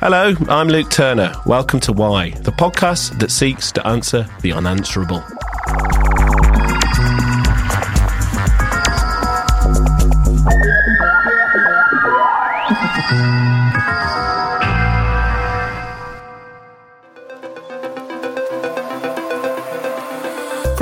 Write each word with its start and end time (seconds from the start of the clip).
Hello, 0.00 0.32
I'm 0.48 0.68
Luke 0.68 0.90
Turner. 0.90 1.32
Welcome 1.44 1.80
to 1.80 1.92
Why, 1.92 2.30
the 2.30 2.52
podcast 2.52 3.18
that 3.18 3.32
seeks 3.32 3.72
to 3.72 3.84
answer 3.84 4.28
the 4.42 4.52
unanswerable. 4.52 5.24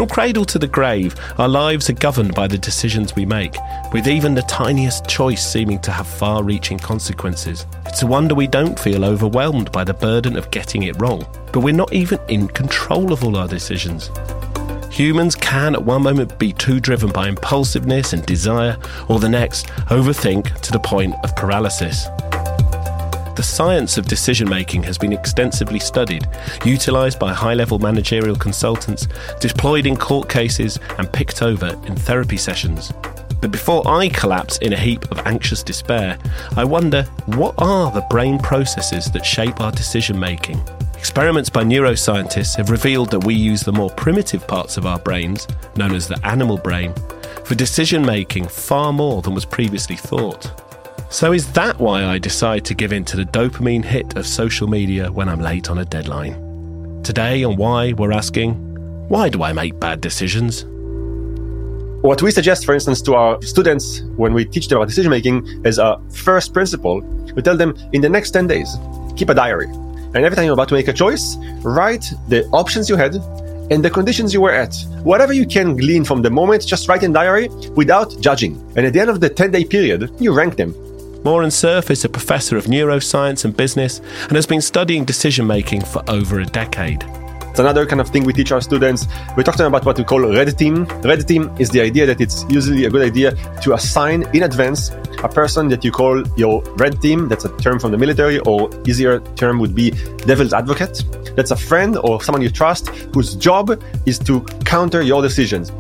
From 0.07 0.15
cradle 0.15 0.45
to 0.45 0.61
the 0.61 0.69
grave, 0.69 1.17
our 1.37 1.49
lives 1.49 1.91
are 1.91 1.95
governed 1.95 2.33
by 2.33 2.47
the 2.47 2.57
decisions 2.57 3.17
we 3.17 3.27
make, 3.27 3.57
with 3.93 4.07
even 4.07 4.37
the 4.37 4.43
tiniest 4.43 5.09
choice 5.09 5.45
seeming 5.45 5.81
to 5.81 5.91
have 5.91 6.07
far 6.07 6.45
reaching 6.45 6.79
consequences. 6.79 7.67
It's 7.87 8.03
a 8.03 8.07
wonder 8.07 8.37
we 8.37 8.47
don't 8.47 8.79
feel 8.79 9.05
overwhelmed 9.05 9.73
by 9.73 9.83
the 9.83 9.95
burden 9.95 10.37
of 10.37 10.53
getting 10.53 10.85
it 10.85 10.95
wrong, 11.01 11.27
but 11.53 11.59
we're 11.59 11.75
not 11.75 11.93
even 11.93 12.21
in 12.29 12.47
control 12.47 13.13
of 13.13 13.25
all 13.25 13.37
our 13.37 13.49
decisions. 13.49 14.13
Humans 14.93 15.35
can 15.35 15.75
at 15.75 15.83
one 15.83 16.05
moment 16.05 16.39
be 16.39 16.53
too 16.53 16.79
driven 16.79 17.11
by 17.11 17.27
impulsiveness 17.27 18.13
and 18.13 18.25
desire, 18.25 18.77
or 19.09 19.19
the 19.19 19.29
next, 19.29 19.67
overthink 19.91 20.61
to 20.61 20.71
the 20.71 20.79
point 20.79 21.17
of 21.25 21.35
paralysis. 21.35 22.07
The 23.37 23.43
science 23.43 23.99
of 23.99 24.07
decision 24.07 24.49
making 24.49 24.83
has 24.85 24.97
been 24.97 25.13
extensively 25.13 25.79
studied, 25.79 26.27
utilised 26.65 27.21
by 27.21 27.35
high 27.35 27.53
level 27.53 27.79
managerial 27.79 28.35
consultants, 28.35 29.09
deployed 29.41 29.85
in 29.85 29.95
court 29.95 30.31
cases, 30.31 30.81
and 30.97 31.13
picked 31.13 31.43
over 31.43 31.79
in 31.85 31.95
therapy 31.95 32.39
sessions. 32.39 32.95
But 33.43 33.51
before 33.51 33.87
I 33.87 34.09
collapse 34.09 34.57
in 34.59 34.73
a 34.73 34.79
heap 34.79 35.11
of 35.11 35.19
anxious 35.27 35.63
despair, 35.63 36.17
I 36.57 36.65
wonder 36.65 37.03
what 37.27 37.55
are 37.59 37.91
the 37.91 38.07
brain 38.09 38.39
processes 38.39 39.11
that 39.11 39.27
shape 39.27 39.61
our 39.61 39.71
decision 39.71 40.19
making? 40.19 40.59
Experiments 40.97 41.51
by 41.51 41.63
neuroscientists 41.63 42.57
have 42.57 42.71
revealed 42.71 43.11
that 43.11 43.27
we 43.27 43.35
use 43.35 43.61
the 43.61 43.71
more 43.71 43.91
primitive 43.91 44.49
parts 44.49 44.79
of 44.79 44.87
our 44.87 44.99
brains, 44.99 45.47
known 45.77 45.95
as 45.95 46.09
the 46.09 46.19
animal 46.27 46.57
brain, 46.57 46.95
for 47.45 47.55
decision 47.55 48.05
making 48.05 48.49
far 48.49 48.95
more 48.95 49.21
than 49.21 49.35
was 49.35 49.45
previously 49.45 49.97
thought. 49.97 50.66
So, 51.09 51.33
is 51.33 51.51
that 51.53 51.79
why 51.79 52.05
I 52.05 52.19
decide 52.19 52.65
to 52.65 52.75
give 52.75 52.93
in 52.93 53.05
to 53.07 53.17
the 53.17 53.25
dopamine 53.25 53.85
hit 53.85 54.17
of 54.17 54.27
social 54.27 54.67
media 54.67 55.11
when 55.11 55.29
I'm 55.29 55.41
late 55.41 55.71
on 55.71 55.79
a 55.79 55.85
deadline? 55.85 57.01
Today, 57.05 57.45
on 57.45 57.57
Why, 57.57 57.93
we're 57.93 58.13
asking 58.13 58.67
why 59.09 59.29
do 59.29 59.45
I 59.45 59.53
make 59.53 59.79
bad 59.79 60.01
decisions? 60.01 60.65
What 62.03 62.21
we 62.23 62.33
suggest, 62.33 62.67
for 62.67 62.75
instance, 62.75 63.01
to 63.03 63.15
our 63.15 63.41
students 63.41 64.03
when 64.17 64.35
we 64.35 64.45
teach 64.45 64.67
them 64.67 64.79
about 64.79 64.89
decision 64.89 65.11
making 65.11 65.47
is 65.65 65.79
a 65.79 66.01
first 66.13 66.53
principle. 66.53 67.03
We 67.37 67.43
tell 67.43 67.57
them 67.57 67.77
in 67.93 68.01
the 68.01 68.09
next 68.09 68.33
10 68.33 68.49
days, 68.49 68.77
keep 69.17 69.29
a 69.29 69.35
diary. 69.35 69.69
And 69.69 70.17
every 70.17 70.35
time 70.35 70.45
you're 70.45 70.55
about 70.55 70.69
to 70.71 70.75
make 70.75 70.89
a 70.89 70.93
choice, 70.93 71.37
write 71.63 72.05
the 72.27 72.47
options 72.47 72.91
you 72.91 72.97
had 72.97 73.15
and 73.71 73.85
the 73.85 73.91
conditions 73.91 74.35
you 74.35 74.41
were 74.41 74.53
at. 74.53 74.75
Whatever 75.05 75.33
you 75.33 75.47
can 75.47 75.77
glean 75.77 76.03
from 76.03 76.23
the 76.23 76.31
moment, 76.31 76.67
just 76.67 76.89
write 76.89 77.05
in 77.05 77.13
diary 77.13 77.49
without 77.77 78.21
judging. 78.21 78.57
And 78.77 78.85
at 78.87 78.93
the 78.93 78.99
end 78.99 79.11
of 79.11 79.21
the 79.21 79.29
10 79.29 79.53
day 79.53 79.65
period, 79.65 80.11
you 80.19 80.33
rank 80.33 80.57
them. 80.57 80.75
Moran 81.27 81.51
Cerf 81.51 81.91
is 81.91 82.05
a 82.05 82.09
professor 82.09 82.57
of 82.57 82.67
neuroscience 82.67 83.45
and 83.45 83.57
business 83.57 83.99
and 84.29 84.37
has 84.37 84.47
been 84.47 84.63
studying 84.63 85.05
decision 85.05 85.45
making 85.45 85.81
for 85.81 86.01
over 86.09 86.39
a 86.39 86.47
decade. 86.47 87.03
It's 87.51 87.59
another 87.59 87.85
kind 87.85 88.01
of 88.01 88.09
thing 88.09 88.23
we 88.23 88.33
teach 88.33 88.53
our 88.53 88.61
students. 88.61 89.09
We 89.37 89.43
talk 89.43 89.57
to 89.57 89.65
them 89.65 89.75
about 89.75 89.85
what 89.85 89.99
we 89.99 90.05
call 90.05 90.21
red 90.21 90.57
team. 90.57 90.85
Red 91.03 91.27
team 91.27 91.53
is 91.59 91.69
the 91.71 91.81
idea 91.81 92.07
that 92.07 92.21
it's 92.21 92.47
usually 92.49 92.85
a 92.85 92.91
good 92.91 93.03
idea 93.03 93.33
to 93.63 93.75
assign 93.75 94.23
in 94.37 94.45
advance 94.45 94.91
a 95.25 95.29
person 95.29 95.67
that 95.71 95.83
you 95.83 95.91
call 95.91 96.23
your 96.37 96.63
red 96.77 97.03
team. 97.03 97.27
That's 97.27 97.45
a 97.45 97.49
term 97.57 97.81
from 97.81 97.91
the 97.91 97.99
military, 97.99 98.39
or 98.39 98.71
easier 98.87 99.19
term 99.35 99.59
would 99.59 99.75
be 99.75 99.91
devil's 100.29 100.53
advocate. 100.53 101.03
That's 101.35 101.51
a 101.51 101.57
friend 101.57 101.97
or 101.97 102.23
someone 102.23 102.43
you 102.43 102.51
trust 102.51 102.91
whose 103.15 103.35
job 103.35 103.83
is 104.07 104.21
to 104.21 104.43
counter 104.65 105.03
your 105.03 105.23
decisions. 105.23 105.73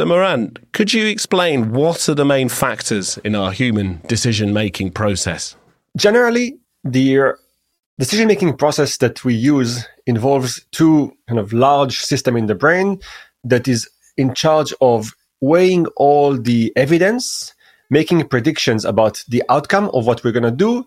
So, 0.00 0.06
Moran, 0.06 0.56
could 0.72 0.94
you 0.94 1.06
explain 1.08 1.72
what 1.72 2.08
are 2.08 2.14
the 2.14 2.24
main 2.24 2.48
factors 2.48 3.18
in 3.18 3.34
our 3.34 3.52
human 3.52 4.00
decision 4.08 4.54
making 4.54 4.92
process? 4.92 5.56
Generally, 5.94 6.58
the 6.82 7.20
uh, 7.20 7.32
decision 7.98 8.26
making 8.26 8.56
process 8.56 8.96
that 8.96 9.22
we 9.26 9.34
use 9.34 9.86
involves 10.06 10.64
two 10.72 11.14
kind 11.28 11.38
of 11.38 11.52
large 11.52 12.00
system 12.00 12.34
in 12.34 12.46
the 12.46 12.54
brain 12.54 12.98
that 13.44 13.68
is 13.68 13.90
in 14.16 14.32
charge 14.32 14.72
of 14.80 15.12
weighing 15.42 15.84
all 15.96 16.34
the 16.34 16.72
evidence, 16.76 17.52
making 17.90 18.26
predictions 18.26 18.86
about 18.86 19.22
the 19.28 19.42
outcome 19.50 19.90
of 19.92 20.06
what 20.06 20.24
we're 20.24 20.32
going 20.32 20.44
to 20.44 20.50
do, 20.50 20.82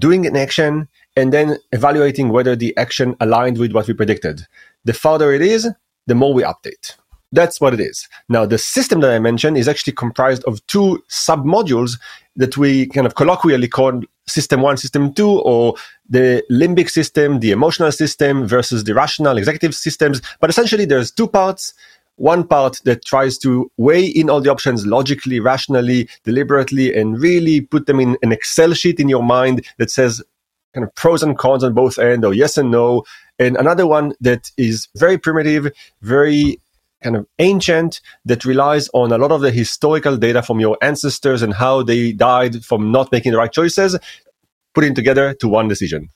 doing 0.00 0.26
an 0.26 0.34
action, 0.34 0.88
and 1.14 1.32
then 1.32 1.58
evaluating 1.70 2.30
whether 2.30 2.56
the 2.56 2.76
action 2.76 3.14
aligned 3.20 3.56
with 3.56 3.70
what 3.70 3.86
we 3.86 3.94
predicted. 3.94 4.48
The 4.84 4.94
farther 4.94 5.30
it 5.30 5.42
is, 5.42 5.68
the 6.08 6.16
more 6.16 6.34
we 6.34 6.42
update. 6.42 6.96
That's 7.32 7.60
what 7.60 7.74
it 7.74 7.80
is. 7.80 8.08
Now, 8.28 8.46
the 8.46 8.58
system 8.58 9.00
that 9.00 9.10
I 9.10 9.18
mentioned 9.18 9.58
is 9.58 9.68
actually 9.68 9.92
comprised 9.92 10.44
of 10.44 10.66
two 10.66 11.02
submodules 11.10 11.98
that 12.36 12.56
we 12.56 12.86
kind 12.86 13.06
of 13.06 13.14
colloquially 13.16 13.68
call 13.68 14.00
system 14.26 14.62
one, 14.62 14.76
system 14.76 15.12
two, 15.12 15.40
or 15.40 15.74
the 16.08 16.42
limbic 16.50 16.90
system, 16.90 17.40
the 17.40 17.50
emotional 17.50 17.92
system 17.92 18.46
versus 18.46 18.84
the 18.84 18.94
rational 18.94 19.36
executive 19.36 19.74
systems. 19.74 20.22
But 20.40 20.50
essentially, 20.50 20.84
there's 20.84 21.10
two 21.10 21.28
parts. 21.28 21.74
One 22.16 22.48
part 22.48 22.80
that 22.84 23.04
tries 23.04 23.38
to 23.38 23.70
weigh 23.76 24.04
in 24.04 24.28
all 24.28 24.40
the 24.40 24.50
options 24.50 24.84
logically, 24.84 25.38
rationally, 25.38 26.08
deliberately, 26.24 26.92
and 26.92 27.20
really 27.20 27.60
put 27.60 27.86
them 27.86 28.00
in 28.00 28.16
an 28.22 28.32
Excel 28.32 28.72
sheet 28.72 28.98
in 28.98 29.08
your 29.08 29.22
mind 29.22 29.64
that 29.76 29.90
says 29.90 30.20
kind 30.74 30.84
of 30.84 30.92
pros 30.96 31.22
and 31.22 31.38
cons 31.38 31.62
on 31.62 31.74
both 31.74 31.98
ends, 31.98 32.24
or 32.26 32.34
yes 32.34 32.58
and 32.58 32.70
no. 32.70 33.04
And 33.38 33.56
another 33.56 33.86
one 33.86 34.14
that 34.20 34.50
is 34.56 34.88
very 34.96 35.16
primitive, 35.16 35.70
very 36.02 36.60
kind 37.02 37.16
of 37.16 37.26
ancient 37.38 38.00
that 38.24 38.44
relies 38.44 38.88
on 38.92 39.12
a 39.12 39.18
lot 39.18 39.32
of 39.32 39.40
the 39.40 39.50
historical 39.50 40.16
data 40.16 40.42
from 40.42 40.60
your 40.60 40.76
ancestors 40.82 41.42
and 41.42 41.54
how 41.54 41.82
they 41.82 42.12
died 42.12 42.64
from 42.64 42.90
not 42.90 43.10
making 43.12 43.32
the 43.32 43.38
right 43.38 43.52
choices, 43.52 43.98
putting 44.74 44.94
together 44.94 45.34
to 45.34 45.48
one 45.48 45.68
decision. 45.68 46.08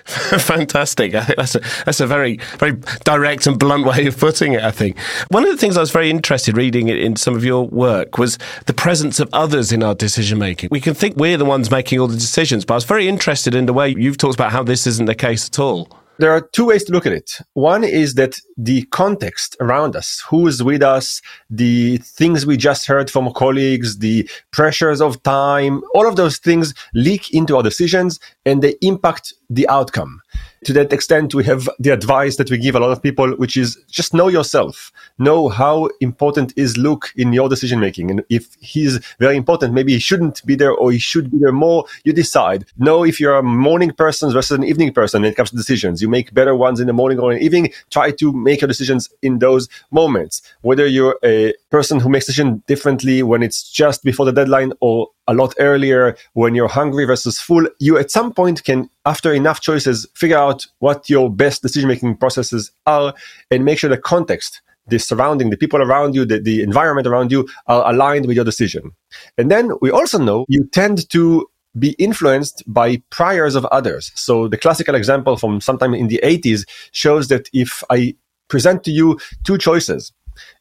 Fantastic. 0.04 1.14
I 1.14 1.24
think 1.24 1.36
That's 1.36 1.54
a, 1.54 1.60
that's 1.84 2.00
a 2.00 2.06
very, 2.06 2.38
very 2.58 2.72
direct 3.04 3.46
and 3.46 3.58
blunt 3.58 3.86
way 3.86 4.06
of 4.06 4.18
putting 4.18 4.52
it, 4.52 4.62
I 4.62 4.70
think. 4.70 4.98
One 5.30 5.44
of 5.44 5.50
the 5.50 5.56
things 5.56 5.76
I 5.76 5.80
was 5.80 5.90
very 5.90 6.10
interested 6.10 6.56
reading 6.56 6.88
in 6.88 7.16
some 7.16 7.34
of 7.34 7.44
your 7.44 7.66
work 7.66 8.18
was 8.18 8.38
the 8.66 8.74
presence 8.74 9.20
of 9.20 9.30
others 9.32 9.72
in 9.72 9.82
our 9.82 9.94
decision 9.94 10.38
making. 10.38 10.68
We 10.70 10.80
can 10.80 10.94
think 10.94 11.16
we're 11.16 11.38
the 11.38 11.46
ones 11.46 11.70
making 11.70 11.98
all 11.98 12.08
the 12.08 12.14
decisions, 12.14 12.64
but 12.64 12.74
I 12.74 12.76
was 12.76 12.84
very 12.84 13.08
interested 13.08 13.54
in 13.54 13.66
the 13.66 13.72
way 13.72 13.88
you've 13.88 14.18
talked 14.18 14.34
about 14.34 14.52
how 14.52 14.62
this 14.62 14.86
isn't 14.86 15.06
the 15.06 15.14
case 15.14 15.48
at 15.48 15.58
all. 15.58 15.88
There 16.18 16.32
are 16.32 16.40
two 16.40 16.66
ways 16.66 16.84
to 16.84 16.92
look 16.92 17.04
at 17.04 17.12
it. 17.12 17.38
One 17.52 17.84
is 17.84 18.14
that 18.14 18.40
the 18.56 18.82
context 18.84 19.54
around 19.60 19.94
us, 19.94 20.24
who 20.28 20.46
is 20.46 20.62
with 20.62 20.82
us, 20.82 21.20
the 21.50 21.98
things 21.98 22.46
we 22.46 22.56
just 22.56 22.86
heard 22.86 23.10
from 23.10 23.32
colleagues, 23.34 23.98
the 23.98 24.28
pressures 24.50 25.02
of 25.02 25.22
time, 25.22 25.82
all 25.94 26.08
of 26.08 26.16
those 26.16 26.38
things 26.38 26.72
leak 26.94 27.34
into 27.34 27.56
our 27.56 27.62
decisions 27.62 28.18
and 28.46 28.62
they 28.62 28.76
impact 28.80 29.34
the 29.50 29.68
outcome 29.68 30.22
to 30.66 30.72
that 30.72 30.92
extent, 30.92 31.32
we 31.32 31.44
have 31.44 31.68
the 31.78 31.90
advice 31.90 32.36
that 32.36 32.50
we 32.50 32.58
give 32.58 32.74
a 32.74 32.80
lot 32.80 32.90
of 32.90 33.00
people, 33.00 33.36
which 33.36 33.56
is 33.56 33.78
just 33.88 34.12
know 34.12 34.26
yourself. 34.26 34.90
Know 35.18 35.48
how 35.48 35.88
important 36.00 36.52
is 36.56 36.76
Luke 36.76 37.10
in 37.16 37.32
your 37.32 37.48
decision 37.48 37.80
making. 37.80 38.10
And 38.10 38.22
if 38.28 38.54
he's 38.60 38.98
very 39.18 39.36
important, 39.36 39.72
maybe 39.72 39.94
he 39.94 39.98
shouldn't 39.98 40.44
be 40.44 40.54
there 40.54 40.72
or 40.72 40.92
he 40.92 40.98
should 40.98 41.30
be 41.30 41.38
there 41.38 41.52
more. 41.52 41.86
You 42.04 42.12
decide. 42.12 42.66
Know 42.76 43.02
if 43.02 43.18
you're 43.18 43.36
a 43.36 43.42
morning 43.42 43.92
person 43.92 44.30
versus 44.32 44.58
an 44.58 44.64
evening 44.64 44.92
person 44.92 45.22
when 45.22 45.32
it 45.32 45.36
comes 45.36 45.50
to 45.50 45.56
decisions. 45.56 46.02
You 46.02 46.08
make 46.08 46.34
better 46.34 46.54
ones 46.54 46.80
in 46.80 46.86
the 46.86 46.92
morning 46.92 47.18
or 47.18 47.32
in 47.32 47.38
the 47.38 47.44
evening. 47.44 47.72
Try 47.90 48.10
to 48.10 48.32
make 48.32 48.60
your 48.60 48.68
decisions 48.68 49.08
in 49.22 49.38
those 49.38 49.68
moments. 49.90 50.42
Whether 50.60 50.86
you're 50.86 51.18
a 51.24 51.54
person 51.70 51.98
who 51.98 52.10
makes 52.10 52.26
decisions 52.26 52.62
differently 52.66 53.22
when 53.22 53.42
it's 53.42 53.70
just 53.70 54.04
before 54.04 54.26
the 54.26 54.32
deadline 54.32 54.72
or 54.80 55.08
a 55.28 55.34
lot 55.34 55.54
earlier 55.58 56.16
when 56.34 56.54
you're 56.54 56.68
hungry 56.68 57.04
versus 57.04 57.38
full, 57.40 57.66
you 57.78 57.98
at 57.98 58.10
some 58.10 58.32
point 58.32 58.64
can, 58.64 58.88
after 59.06 59.32
enough 59.32 59.60
choices, 59.60 60.06
figure 60.14 60.38
out 60.38 60.66
what 60.78 61.08
your 61.10 61.30
best 61.30 61.62
decision 61.62 61.88
making 61.88 62.16
processes 62.16 62.70
are 62.86 63.14
and 63.50 63.64
make 63.64 63.78
sure 63.78 63.90
the 63.90 63.98
context, 63.98 64.60
the 64.88 64.98
surrounding, 64.98 65.50
the 65.50 65.56
people 65.56 65.82
around 65.82 66.14
you, 66.14 66.24
the, 66.24 66.40
the 66.40 66.62
environment 66.62 67.06
around 67.06 67.32
you 67.32 67.48
are 67.66 67.90
aligned 67.90 68.26
with 68.26 68.36
your 68.36 68.44
decision. 68.44 68.92
And 69.36 69.50
then 69.50 69.72
we 69.80 69.90
also 69.90 70.18
know 70.18 70.46
you 70.48 70.64
tend 70.72 71.08
to 71.10 71.48
be 71.78 71.90
influenced 71.98 72.62
by 72.66 73.02
priors 73.10 73.54
of 73.54 73.64
others. 73.66 74.12
So 74.14 74.48
the 74.48 74.56
classical 74.56 74.94
example 74.94 75.36
from 75.36 75.60
sometime 75.60 75.94
in 75.94 76.08
the 76.08 76.20
80s 76.22 76.64
shows 76.92 77.28
that 77.28 77.48
if 77.52 77.82
I 77.90 78.14
present 78.48 78.84
to 78.84 78.90
you 78.90 79.18
two 79.44 79.58
choices 79.58 80.12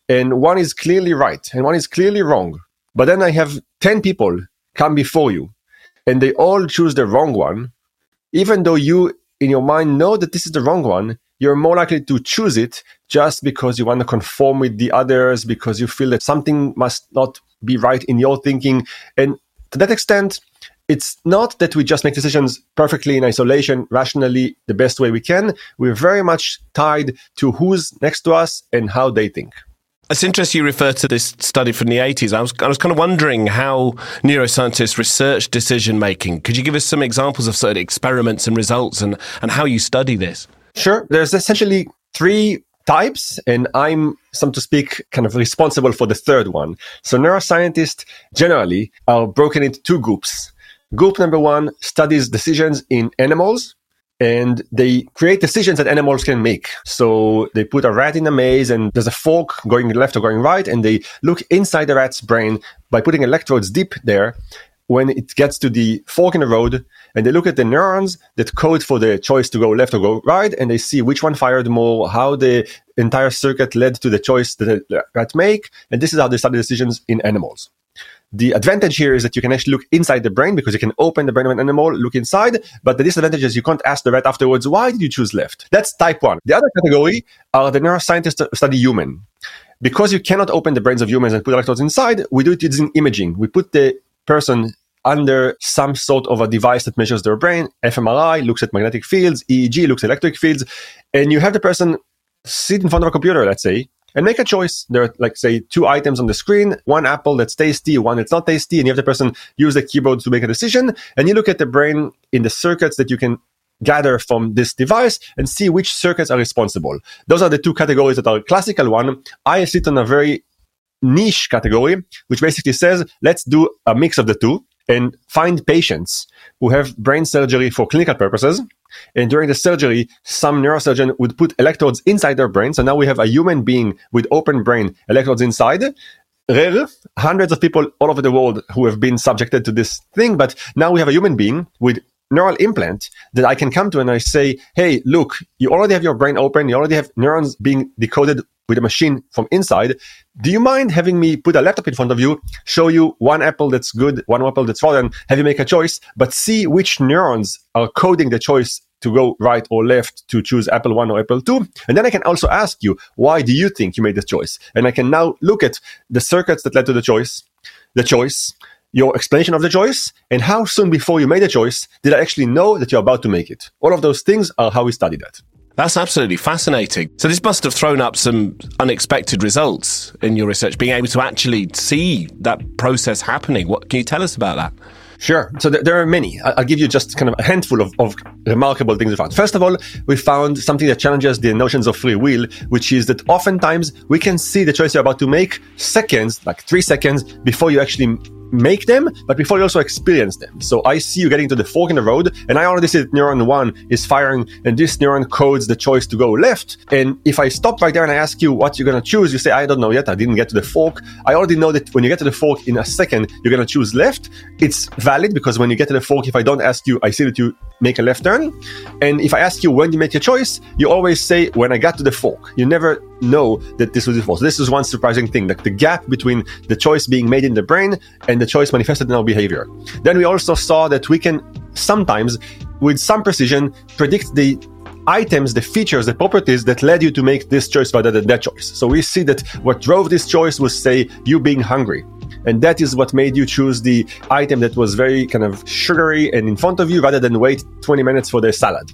and 0.10 0.42
one 0.42 0.57
is 0.57 0.74
clearly 0.74 1.13
right 1.13 1.48
and 1.54 1.63
one 1.63 1.75
is 1.75 1.88
clearly 1.88 2.22
wrong, 2.22 2.60
but 2.95 3.06
then 3.06 3.22
I 3.22 3.31
have 3.31 3.60
10 3.81 4.01
people 4.01 4.38
come 4.75 4.95
before 4.95 5.31
you 5.31 5.54
and 6.06 6.22
they 6.22 6.33
all 6.33 6.68
choose 6.68 6.95
the 6.95 7.06
wrong 7.06 7.33
one, 7.33 7.72
even 8.33 8.63
though 8.63 8.75
you 8.75 9.18
in 9.39 9.50
your 9.50 9.62
mind 9.62 9.98
know 9.98 10.18
that 10.18 10.31
this 10.31 10.45
is 10.45 10.51
the 10.51 10.62
wrong 10.62 10.83
one, 10.83 11.18
you're 11.40 11.56
more 11.56 11.76
likely 11.76 12.02
to 12.02 12.20
choose 12.20 12.58
it 12.58 12.84
just 13.08 13.44
because 13.44 13.78
you 13.78 13.86
want 13.86 14.00
to 14.00 14.06
conform 14.06 14.60
with 14.60 14.78
the 14.78 14.92
others, 14.92 15.46
because 15.46 15.80
you 15.80 15.88
feel 15.88 16.10
that 16.12 16.24
something 16.24 16.74
must 16.76 17.08
not 17.14 17.40
be 17.64 17.78
right 17.78 18.04
in 18.06 18.20
your 18.20 18.38
thinking. 18.42 18.86
And 19.18 19.38
to 19.72 19.78
that 19.80 19.92
extent, 19.92 20.40
it's 20.88 21.18
not 21.26 21.58
that 21.60 21.76
we 21.76 21.84
just 21.84 22.04
make 22.04 22.14
decisions 22.14 22.62
perfectly 22.76 23.18
in 23.18 23.24
isolation, 23.24 23.88
rationally, 23.90 24.56
the 24.68 24.74
best 24.74 25.00
way 25.00 25.12
we 25.12 25.20
can. 25.20 25.54
We're 25.78 25.96
very 25.96 26.24
much 26.24 26.60
tied 26.74 27.18
to 27.38 27.52
who's 27.52 28.00
next 28.02 28.22
to 28.22 28.34
us 28.34 28.64
and 28.72 28.90
how 28.90 29.10
they 29.10 29.30
think. 29.30 29.54
It's 30.08 30.24
interesting 30.24 30.60
you 30.60 30.66
refer 30.66 30.94
to 30.94 31.08
this 31.08 31.36
study 31.40 31.72
from 31.72 31.88
the 31.88 31.98
80s. 31.98 32.32
I 32.32 32.40
was, 32.40 32.54
I 32.62 32.68
was 32.68 32.78
kind 32.78 32.92
of 32.92 33.00
wondering 33.00 33.48
how 33.48 33.92
neuroscientists 34.24 35.00
research 35.00 35.50
decision 35.50 35.98
making. 35.98 36.42
Could 36.42 36.58
you 36.58 36.64
give 36.64 36.76
us 36.76 36.86
some 36.86 37.02
examples 37.02 37.48
of 37.48 37.56
certain 37.56 37.82
experiments 37.82 38.46
and 38.46 38.56
results 38.56 39.02
and, 39.02 39.18
and 39.42 39.50
how 39.50 39.66
you 39.66 39.80
study 39.80 40.16
this? 40.16 40.48
Sure. 40.75 41.07
There's 41.10 41.33
essentially 41.33 41.88
three 42.13 42.63
types, 42.86 43.39
and 43.48 43.68
I'm, 43.74 44.18
some 44.33 44.51
to 44.51 44.62
speak, 44.62 45.04
kind 45.12 45.25
of 45.25 45.36
responsible 45.36 45.92
for 45.92 46.06
the 46.07 46.16
third 46.16 46.50
one. 46.50 46.75
So 47.04 47.18
neuroscientists 47.18 48.06
generally 48.33 48.92
are 49.07 49.27
broken 49.27 49.63
into 49.63 49.81
two 49.81 50.00
groups. 50.00 50.51
Group 50.94 51.18
number 51.19 51.39
one 51.39 51.72
studies 51.81 52.30
decisions 52.30 52.83
in 52.89 53.10
animals 53.18 53.75
and 54.19 54.62
they 54.72 55.01
create 55.13 55.42
decisions 55.42 55.77
that 55.77 55.88
animals 55.88 56.24
can 56.24 56.42
make. 56.42 56.69
So 56.86 57.50
they 57.54 57.66
put 57.66 57.83
a 57.83 57.92
rat 57.92 58.16
in 58.16 58.27
a 58.27 58.31
maze 58.31 58.69
and 58.69 58.92
there's 58.94 59.07
a 59.07 59.12
fork 59.12 59.62
going 59.68 59.89
left 59.89 60.16
or 60.16 60.22
going 60.22 60.38
right 60.38 60.68
and 60.68 60.86
they 60.86 61.01
look 61.22 61.42
inside 61.50 61.86
the 61.86 61.95
rat's 61.95 62.22
brain 62.22 62.60
by 62.92 63.01
putting 63.01 63.24
electrodes 63.24 63.69
deep 63.69 63.94
there 64.04 64.36
when 64.88 65.10
it 65.10 65.34
gets 65.36 65.58
to 65.60 65.70
the 65.70 66.04
fork 66.08 66.36
in 66.36 66.42
the 66.42 66.48
road 66.48 66.86
and 67.16 67.26
they 67.26 67.32
look 67.32 67.48
at 67.48 67.56
the 67.56 67.64
neurons 67.64 68.18
that 68.36 68.56
code 68.56 68.84
for 68.84 69.00
the 69.00 69.18
choice 69.18 69.50
to 69.50 69.60
go 69.60 69.70
left 69.70 69.94
or 69.94 70.00
go 70.00 70.22
right 70.26 70.54
and 70.56 70.70
they 70.70 70.78
see 70.78 71.02
which 71.02 71.24
one 71.24 71.34
fired 71.36 71.68
more, 71.68 72.10
how 72.10 72.36
the 72.36 72.68
entire 72.98 73.30
circuit 73.30 73.76
led 73.76 73.96
to 73.96 74.10
the 74.10 74.20
choice 74.20 74.56
that 74.56 74.88
the 74.90 75.04
rat 75.16 75.34
make. 75.34 75.70
And 75.92 76.02
this 76.02 76.14
is 76.14 76.20
how 76.20 76.28
they 76.28 76.38
study 76.38 76.58
decisions 76.58 77.02
in 77.08 77.22
animals. 77.22 77.70
The 78.32 78.52
advantage 78.52 78.98
here 78.98 79.16
is 79.16 79.24
that 79.24 79.36
you 79.36 79.42
can 79.42 79.54
actually 79.54 79.72
look 79.72 79.84
inside 79.92 80.24
the 80.24 80.30
brain 80.30 80.56
because 80.56 80.74
you 80.74 80.80
can 80.80 80.92
open 80.98 81.26
the 81.26 81.32
brain 81.32 81.46
of 81.46 81.54
an 81.54 81.60
animal, 81.60 81.94
look 81.94 82.16
inside. 82.16 82.64
But 82.84 82.98
the 82.98 83.04
disadvantage 83.04 83.44
is 83.44 83.56
you 83.56 83.62
can't 83.62 83.82
ask 83.86 84.04
the 84.04 84.12
rat 84.12 84.26
afterwards, 84.26 84.68
why 84.68 84.92
did 84.92 85.02
you 85.02 85.10
choose 85.10 85.34
left? 85.34 85.68
That's 85.72 85.96
type 85.96 86.22
one. 86.22 86.40
The 86.44 86.54
other 86.54 86.70
category 86.82 87.26
are 87.54 87.72
the 87.72 87.80
neuroscientists 87.80 88.46
study 88.54 88.78
human. 88.78 89.22
Because 89.82 90.12
you 90.12 90.20
cannot 90.20 90.50
open 90.50 90.74
the 90.74 90.82
brains 90.82 91.02
of 91.02 91.10
humans 91.10 91.34
and 91.34 91.44
put 91.44 91.54
electrodes 91.54 91.80
inside, 91.80 92.26
we 92.32 92.44
do 92.44 92.54
it 92.54 92.64
using 92.64 92.92
imaging. 92.96 93.38
We 93.38 93.48
put 93.48 93.72
the 93.72 93.98
person 94.25 94.74
under 95.06 95.56
some 95.62 95.95
sort 95.95 96.25
of 96.27 96.42
a 96.42 96.48
device 96.48 96.86
that 96.86 96.98
measures 96.98 97.22
their 97.22 97.36
brain. 97.36 97.68
fMRI 97.83 98.44
looks 98.45 98.63
at 98.63 98.74
magnetic 98.74 99.06
fields, 99.06 99.44
EEG 99.44 99.88
looks 99.88 100.04
at 100.04 100.10
electric 100.10 100.36
fields, 100.36 100.66
and 101.13 101.31
you 101.31 101.39
have 101.39 101.54
the 101.54 101.60
person 101.60 101.98
sit 102.44 102.81
in 102.81 102.89
front 102.89 103.04
of 103.04 103.07
a 103.07 103.12
computer, 103.12 103.45
let's 103.45 103.62
say, 103.62 103.88
and 104.16 104.25
make 104.25 104.39
a 104.39 104.44
choice. 104.44 104.86
There 104.89 105.04
are 105.04 105.13
like 105.19 105.38
say 105.38 105.60
two 105.60 105.86
items 105.86 106.19
on 106.19 106.25
the 106.25 106.33
screen, 106.33 106.75
one 106.86 107.06
apple 107.06 107.36
that's 107.36 107.56
tasty, 107.56 107.98
one 107.98 108.18
that's 108.18 108.31
not 108.31 108.48
tasty, 108.48 108.80
and 108.80 108.88
you 108.88 108.92
have 108.92 108.98
the 108.98 109.04
person 109.04 109.33
use 109.57 109.75
the 109.75 109.83
keyboard 109.83 110.22
to 110.22 110.30
make 110.30 110.44
a 110.44 110.48
decision. 110.48 110.95
And 111.18 111.27
you 111.27 111.33
look 111.33 111.50
at 111.50 111.60
the 111.60 111.66
brain 111.66 112.12
in 112.31 112.42
the 112.42 112.50
circuits 112.50 112.98
that 112.98 113.12
you 113.12 113.18
can 113.18 113.38
gather 113.83 114.18
from 114.18 114.54
this 114.54 114.74
device 114.74 115.19
and 115.38 115.50
see 115.50 115.69
which 115.69 115.94
circuits 115.94 116.31
are 116.31 116.38
responsible. 116.38 116.98
Those 117.27 117.42
are 117.42 117.50
the 117.50 117.57
two 117.57 117.74
categories 117.74 118.16
that 118.16 118.27
are 118.27 118.39
classical 118.39 118.89
one. 118.89 119.22
I 119.45 119.66
sit 119.66 119.88
on 119.88 119.98
a 119.98 120.06
very 120.06 120.44
niche 121.02 121.50
category, 121.50 122.04
which 122.28 122.42
basically 122.42 122.74
says, 122.74 123.06
let's 123.22 123.44
do 123.44 123.70
a 123.86 123.96
mix 123.96 124.18
of 124.18 124.28
the 124.28 124.36
two 124.36 124.66
and 124.88 125.16
find 125.28 125.66
patients 125.66 126.28
who 126.60 126.70
have 126.70 126.96
brain 126.98 127.26
surgery 127.26 127.70
for 127.70 127.88
clinical 127.88 128.16
purposes. 128.16 128.62
And 129.16 129.30
during 129.30 129.50
the 129.50 129.56
surgery, 129.56 130.08
some 130.24 130.62
neurosurgeon 130.62 131.18
would 131.20 131.38
put 131.38 131.54
electrodes 131.60 132.02
inside 132.06 132.38
their 132.38 132.48
brain. 132.48 132.74
So 132.74 132.84
now 132.84 132.96
we 132.96 133.08
have 133.08 133.20
a 133.20 133.28
human 133.28 133.64
being 133.64 133.98
with 134.12 134.28
open 134.32 134.64
brain, 134.64 134.96
electrodes 135.10 135.42
inside. 135.42 135.84
Rare, 136.48 136.88
hundreds 137.18 137.52
of 137.52 137.60
people 137.60 137.88
all 138.00 138.12
over 138.12 138.22
the 138.22 138.32
world 138.32 138.62
who 138.74 138.86
have 138.86 139.00
been 139.00 139.18
subjected 139.18 139.66
to 139.66 139.72
this 139.72 140.00
thing. 140.14 140.38
But 140.38 140.56
now 140.76 140.92
we 140.92 141.00
have 141.00 141.10
a 141.10 141.14
human 141.14 141.36
being 141.36 141.68
with 141.80 142.00
neural 142.32 142.56
implant 142.58 143.10
that 143.34 143.46
I 143.46 143.56
can 143.56 143.72
come 143.72 143.90
to 143.92 144.00
and 144.00 144.12
I 144.12 144.20
say, 144.20 144.58
Hey, 144.76 145.02
look, 145.06 145.38
you 145.58 145.70
already 145.70 145.94
have 145.94 146.04
your 146.04 146.14
brain 146.14 146.38
open. 146.38 146.70
You 146.70 146.76
already 146.76 146.96
have 146.96 147.10
neurons 147.16 147.56
being 147.56 147.92
decoded 147.98 148.42
with 148.68 148.78
a 148.78 148.82
machine 148.82 149.24
from 149.32 149.48
inside. 149.52 149.96
Do 150.42 150.52
you 150.52 150.60
mind 150.60 150.92
having 150.92 151.20
me 151.20 151.38
put 151.38 151.56
a 151.56 151.62
laptop 151.62 151.88
in 151.88 151.94
front 151.94 152.12
of 152.12 152.20
you, 152.20 152.42
show 152.66 152.88
you 152.88 153.16
one 153.20 153.42
apple 153.42 153.70
that's 153.70 153.92
good, 153.92 154.24
one 154.28 154.46
apple 154.46 154.66
that's 154.66 154.82
rotten, 154.82 155.12
have 155.30 155.38
you 155.38 155.44
make 155.44 155.60
a 155.60 155.66
choice, 155.66 156.00
but 156.16 156.34
see 156.34 156.68
which 156.68 157.00
neurons 157.00 157.60
are 157.76 157.88
coding 157.88 158.30
the 158.30 158.40
choice 158.40 158.82
to 159.02 159.14
go 159.14 159.36
right 159.40 159.68
or 159.70 159.86
left 159.86 160.28
to 160.30 160.42
choose 160.42 160.68
Apple 160.70 160.96
1 160.96 161.12
or 161.12 161.20
Apple 161.20 161.42
2. 161.42 161.68
And 161.88 161.98
then 161.98 162.06
I 162.06 162.10
can 162.10 162.24
also 162.24 162.48
ask 162.50 162.82
you, 162.82 162.98
why 163.16 163.42
do 163.42 163.54
you 163.54 163.70
think 163.70 163.98
you 163.98 164.04
made 164.04 164.16
this 164.16 164.26
choice? 164.26 164.58
And 164.74 164.88
I 164.88 164.92
can 164.92 165.10
now 165.10 165.36
look 165.42 165.62
at 165.64 165.80
the 166.10 166.22
circuits 166.22 166.64
that 166.64 166.74
led 166.74 166.88
to 166.88 166.94
the 166.94 167.02
choice, 167.02 167.44
the 167.94 168.04
choice, 168.04 168.54
your 168.94 169.14
explanation 169.16 169.54
of 169.54 169.62
the 169.62 169.70
choice, 169.70 170.14
and 170.32 170.42
how 170.42 170.66
soon 170.66 170.90
before 170.90 171.20
you 171.20 171.28
made 171.28 171.44
the 171.44 171.48
choice 171.48 171.88
did 172.02 172.14
I 172.14 172.22
actually 172.22 172.46
know 172.48 172.78
that 172.78 172.92
you're 172.92 173.02
about 173.02 173.22
to 173.24 173.30
make 173.30 173.52
it. 173.52 173.70
All 173.82 173.94
of 173.94 174.02
those 174.02 174.22
things 174.22 174.52
are 174.58 174.72
how 174.72 174.86
we 174.86 174.92
study 174.92 175.18
that. 175.18 175.42
That's 175.75 175.98
absolutely 175.98 176.38
fascinating. 176.38 177.10
So 177.18 177.27
this 177.27 177.44
must 177.44 177.63
have 177.66 177.74
thrown 177.74 178.00
up 178.00 178.16
some 178.16 178.57
unexpected 178.80 179.44
results 179.44 180.13
in 180.22 180.38
your 180.38 180.48
research, 180.48 180.77
being 180.77 180.94
able 180.95 181.07
to 181.07 181.22
actually 181.22 181.69
see 181.74 182.30
that 182.42 182.77
process 182.77 183.19
happening. 183.22 183.68
What 183.68 183.89
can 183.89 183.98
you 183.98 184.04
tell 184.06 184.24
us 184.24 184.36
about 184.36 184.56
that? 184.56 184.74
Sure. 185.18 185.51
So 185.60 185.69
th- 185.69 185.83
there 185.83 186.00
are 186.00 186.06
many. 186.06 186.39
I- 186.42 186.54
will 186.57 186.66
give 186.66 186.80
you 186.80 186.88
just 186.88 187.18
kind 187.18 187.30
of 187.30 187.36
a 187.39 187.44
handful 187.44 187.81
of, 187.81 187.94
of 188.00 188.16
remarkable 188.45 188.95
things 188.95 189.12
we 189.12 189.16
found. 189.16 189.33
First 189.33 189.56
of 189.56 189.63
all, 189.63 189.77
we 190.07 190.16
found 190.16 190.57
something 190.57 190.88
that 190.88 191.00
challenges 191.00 191.39
the 191.39 191.54
notions 191.54 191.88
of 191.88 191.95
free 191.95 192.16
will, 192.16 192.48
which 192.69 192.92
is 192.92 193.06
that 193.07 193.27
oftentimes 193.30 193.92
we 194.07 194.19
can 194.19 194.38
see 194.38 194.63
the 194.63 194.74
choice 194.74 194.94
you're 194.94 195.01
about 195.01 195.19
to 195.19 195.27
make 195.27 195.62
seconds, 195.77 196.45
like 196.45 196.62
three 196.63 196.81
seconds 196.81 197.24
before 197.24 197.72
you 197.72 197.80
actually 197.80 198.18
make 198.52 198.86
them, 198.86 199.10
but 199.28 199.38
before 199.38 199.58
you 199.58 199.64
also 199.64 199.80
experience 199.80 200.38
them. 200.38 200.60
So 200.62 200.82
I 200.86 200.98
see 200.98 201.22
you 201.22 201.30
getting 201.30 201.50
to 201.50 201.56
the 201.56 201.64
fork 201.64 201.90
in 201.90 201.96
the 201.96 202.02
road, 202.02 202.36
and 202.50 202.58
I 202.58 202.66
already 202.66 202.88
see 202.88 203.00
that 203.00 203.12
neuron 203.12 203.46
one 203.46 203.74
is 203.90 204.06
firing, 204.06 204.48
and 204.66 204.78
this 204.78 204.98
neuron 204.98 205.30
codes 205.30 205.68
the 205.68 205.76
choice 205.76 206.08
to 206.08 206.18
go 206.18 206.32
left. 206.32 206.78
And 206.92 207.18
if 207.26 207.40
I 207.40 207.50
stop 207.50 207.82
right 207.82 207.94
there 207.94 208.04
and 208.04 208.12
I 208.12 208.16
ask 208.16 208.42
you 208.42 208.54
what 208.54 208.78
you're 208.78 208.86
gonna 208.86 209.02
choose, 209.02 209.34
you 209.34 209.40
say, 209.40 209.52
I 209.52 209.66
don't 209.66 209.80
know 209.80 209.92
yet, 209.92 210.10
I 210.10 210.16
didn't 210.16 210.36
get 210.36 210.50
to 210.50 210.56
the 210.56 210.62
fork. 210.62 211.02
I 211.26 211.34
already 211.34 211.56
know 211.56 211.72
that 211.72 211.94
when 211.94 212.04
you 212.04 212.10
get 212.10 212.20
to 212.20 212.26
the 212.26 212.32
fork 212.32 212.68
in 212.68 212.78
a 212.78 212.86
second, 212.86 213.32
you're 213.44 213.52
gonna 213.52 213.66
choose 213.66 213.94
left. 213.94 214.30
It's 214.60 214.88
valid 214.98 215.34
because 215.34 215.60
when 215.60 215.70
you 215.70 215.76
get 215.76 215.88
to 215.90 215.94
the 215.94 216.02
fork, 216.02 216.28
if 216.28 216.36
I 216.36 216.44
don't 216.44 216.62
ask 216.62 216.88
you, 216.88 217.00
I 217.04 217.12
see 217.12 217.24
that 217.26 217.38
you 217.38 217.56
make 217.82 218.00
a 218.00 218.02
left 218.02 218.24
turn. 218.24 218.54
And 219.02 219.20
if 219.22 219.34
I 219.34 219.40
ask 219.40 219.64
you 219.64 219.72
when 219.72 219.92
you 219.92 220.00
make 220.00 220.14
your 220.14 220.22
choice, 220.22 220.62
you 220.78 220.90
always 220.90 221.20
say, 221.22 221.50
when 221.50 221.72
I 221.72 221.78
got 221.78 221.98
to 221.98 222.04
the 222.04 222.12
fork. 222.12 222.52
You 222.56 222.66
never 222.66 223.02
know 223.22 223.58
that 223.78 223.94
this 223.94 224.08
was 224.08 224.18
the 224.18 224.24
fork. 224.24 224.40
So 224.40 224.46
this 224.46 224.60
is 224.60 224.70
one 224.70 224.84
surprising 224.84 225.28
thing, 225.28 225.48
like 225.48 225.64
the 225.64 225.70
gap 225.70 226.08
between 226.08 226.44
the 226.68 226.75
choice 226.75 227.08
being 227.08 227.30
made 227.30 227.44
in 227.44 227.54
the 227.54 227.64
brain 227.64 227.98
and 228.28 228.42
the 228.42 228.45
choice 228.46 228.72
manifested 228.72 229.10
in 229.10 229.16
our 229.16 229.24
behavior. 229.24 229.68
Then 230.04 230.18
we 230.18 230.24
also 230.24 230.56
saw 230.56 230.88
that 230.88 231.10
we 231.10 231.20
can 231.20 231.42
sometimes, 231.75 232.38
with 232.80 233.00
some 233.00 233.24
precision, 233.24 233.74
predict 233.98 234.36
the 234.36 234.58
items, 235.08 235.54
the 235.54 235.62
features, 235.62 236.06
the 236.06 236.16
properties 236.16 236.66
that 236.66 236.82
led 236.82 237.04
you 237.04 237.12
to 237.12 237.22
make 237.22 237.50
this 237.50 237.68
choice 237.68 237.94
rather 237.94 238.12
than 238.12 238.28
that 238.28 238.42
choice. 238.42 238.66
So 238.66 238.88
we 238.88 239.02
see 239.02 239.24
that 239.24 239.42
what 239.62 239.82
drove 239.82 240.10
this 240.10 240.28
choice 240.28 240.60
was, 240.60 240.80
say, 240.80 241.10
you 241.25 241.40
being 241.40 241.62
hungry. 241.62 242.04
And 242.46 242.62
that 242.62 242.82
is 242.82 242.96
what 242.96 243.14
made 243.14 243.36
you 243.36 243.46
choose 243.46 243.82
the 243.82 244.06
item 244.30 244.60
that 244.60 244.75
was 244.75 244.96
very 244.96 245.25
kind 245.25 245.44
of 245.44 245.68
sugary 245.68 246.32
and 246.34 246.48
in 246.48 246.56
front 246.56 246.80
of 246.80 246.90
you 246.90 247.02
rather 247.02 247.20
than 247.20 247.40
wait 247.40 247.64
20 247.82 248.04
minutes 248.04 248.30
for 248.30 248.42
the 248.42 248.54
salad. 248.54 248.92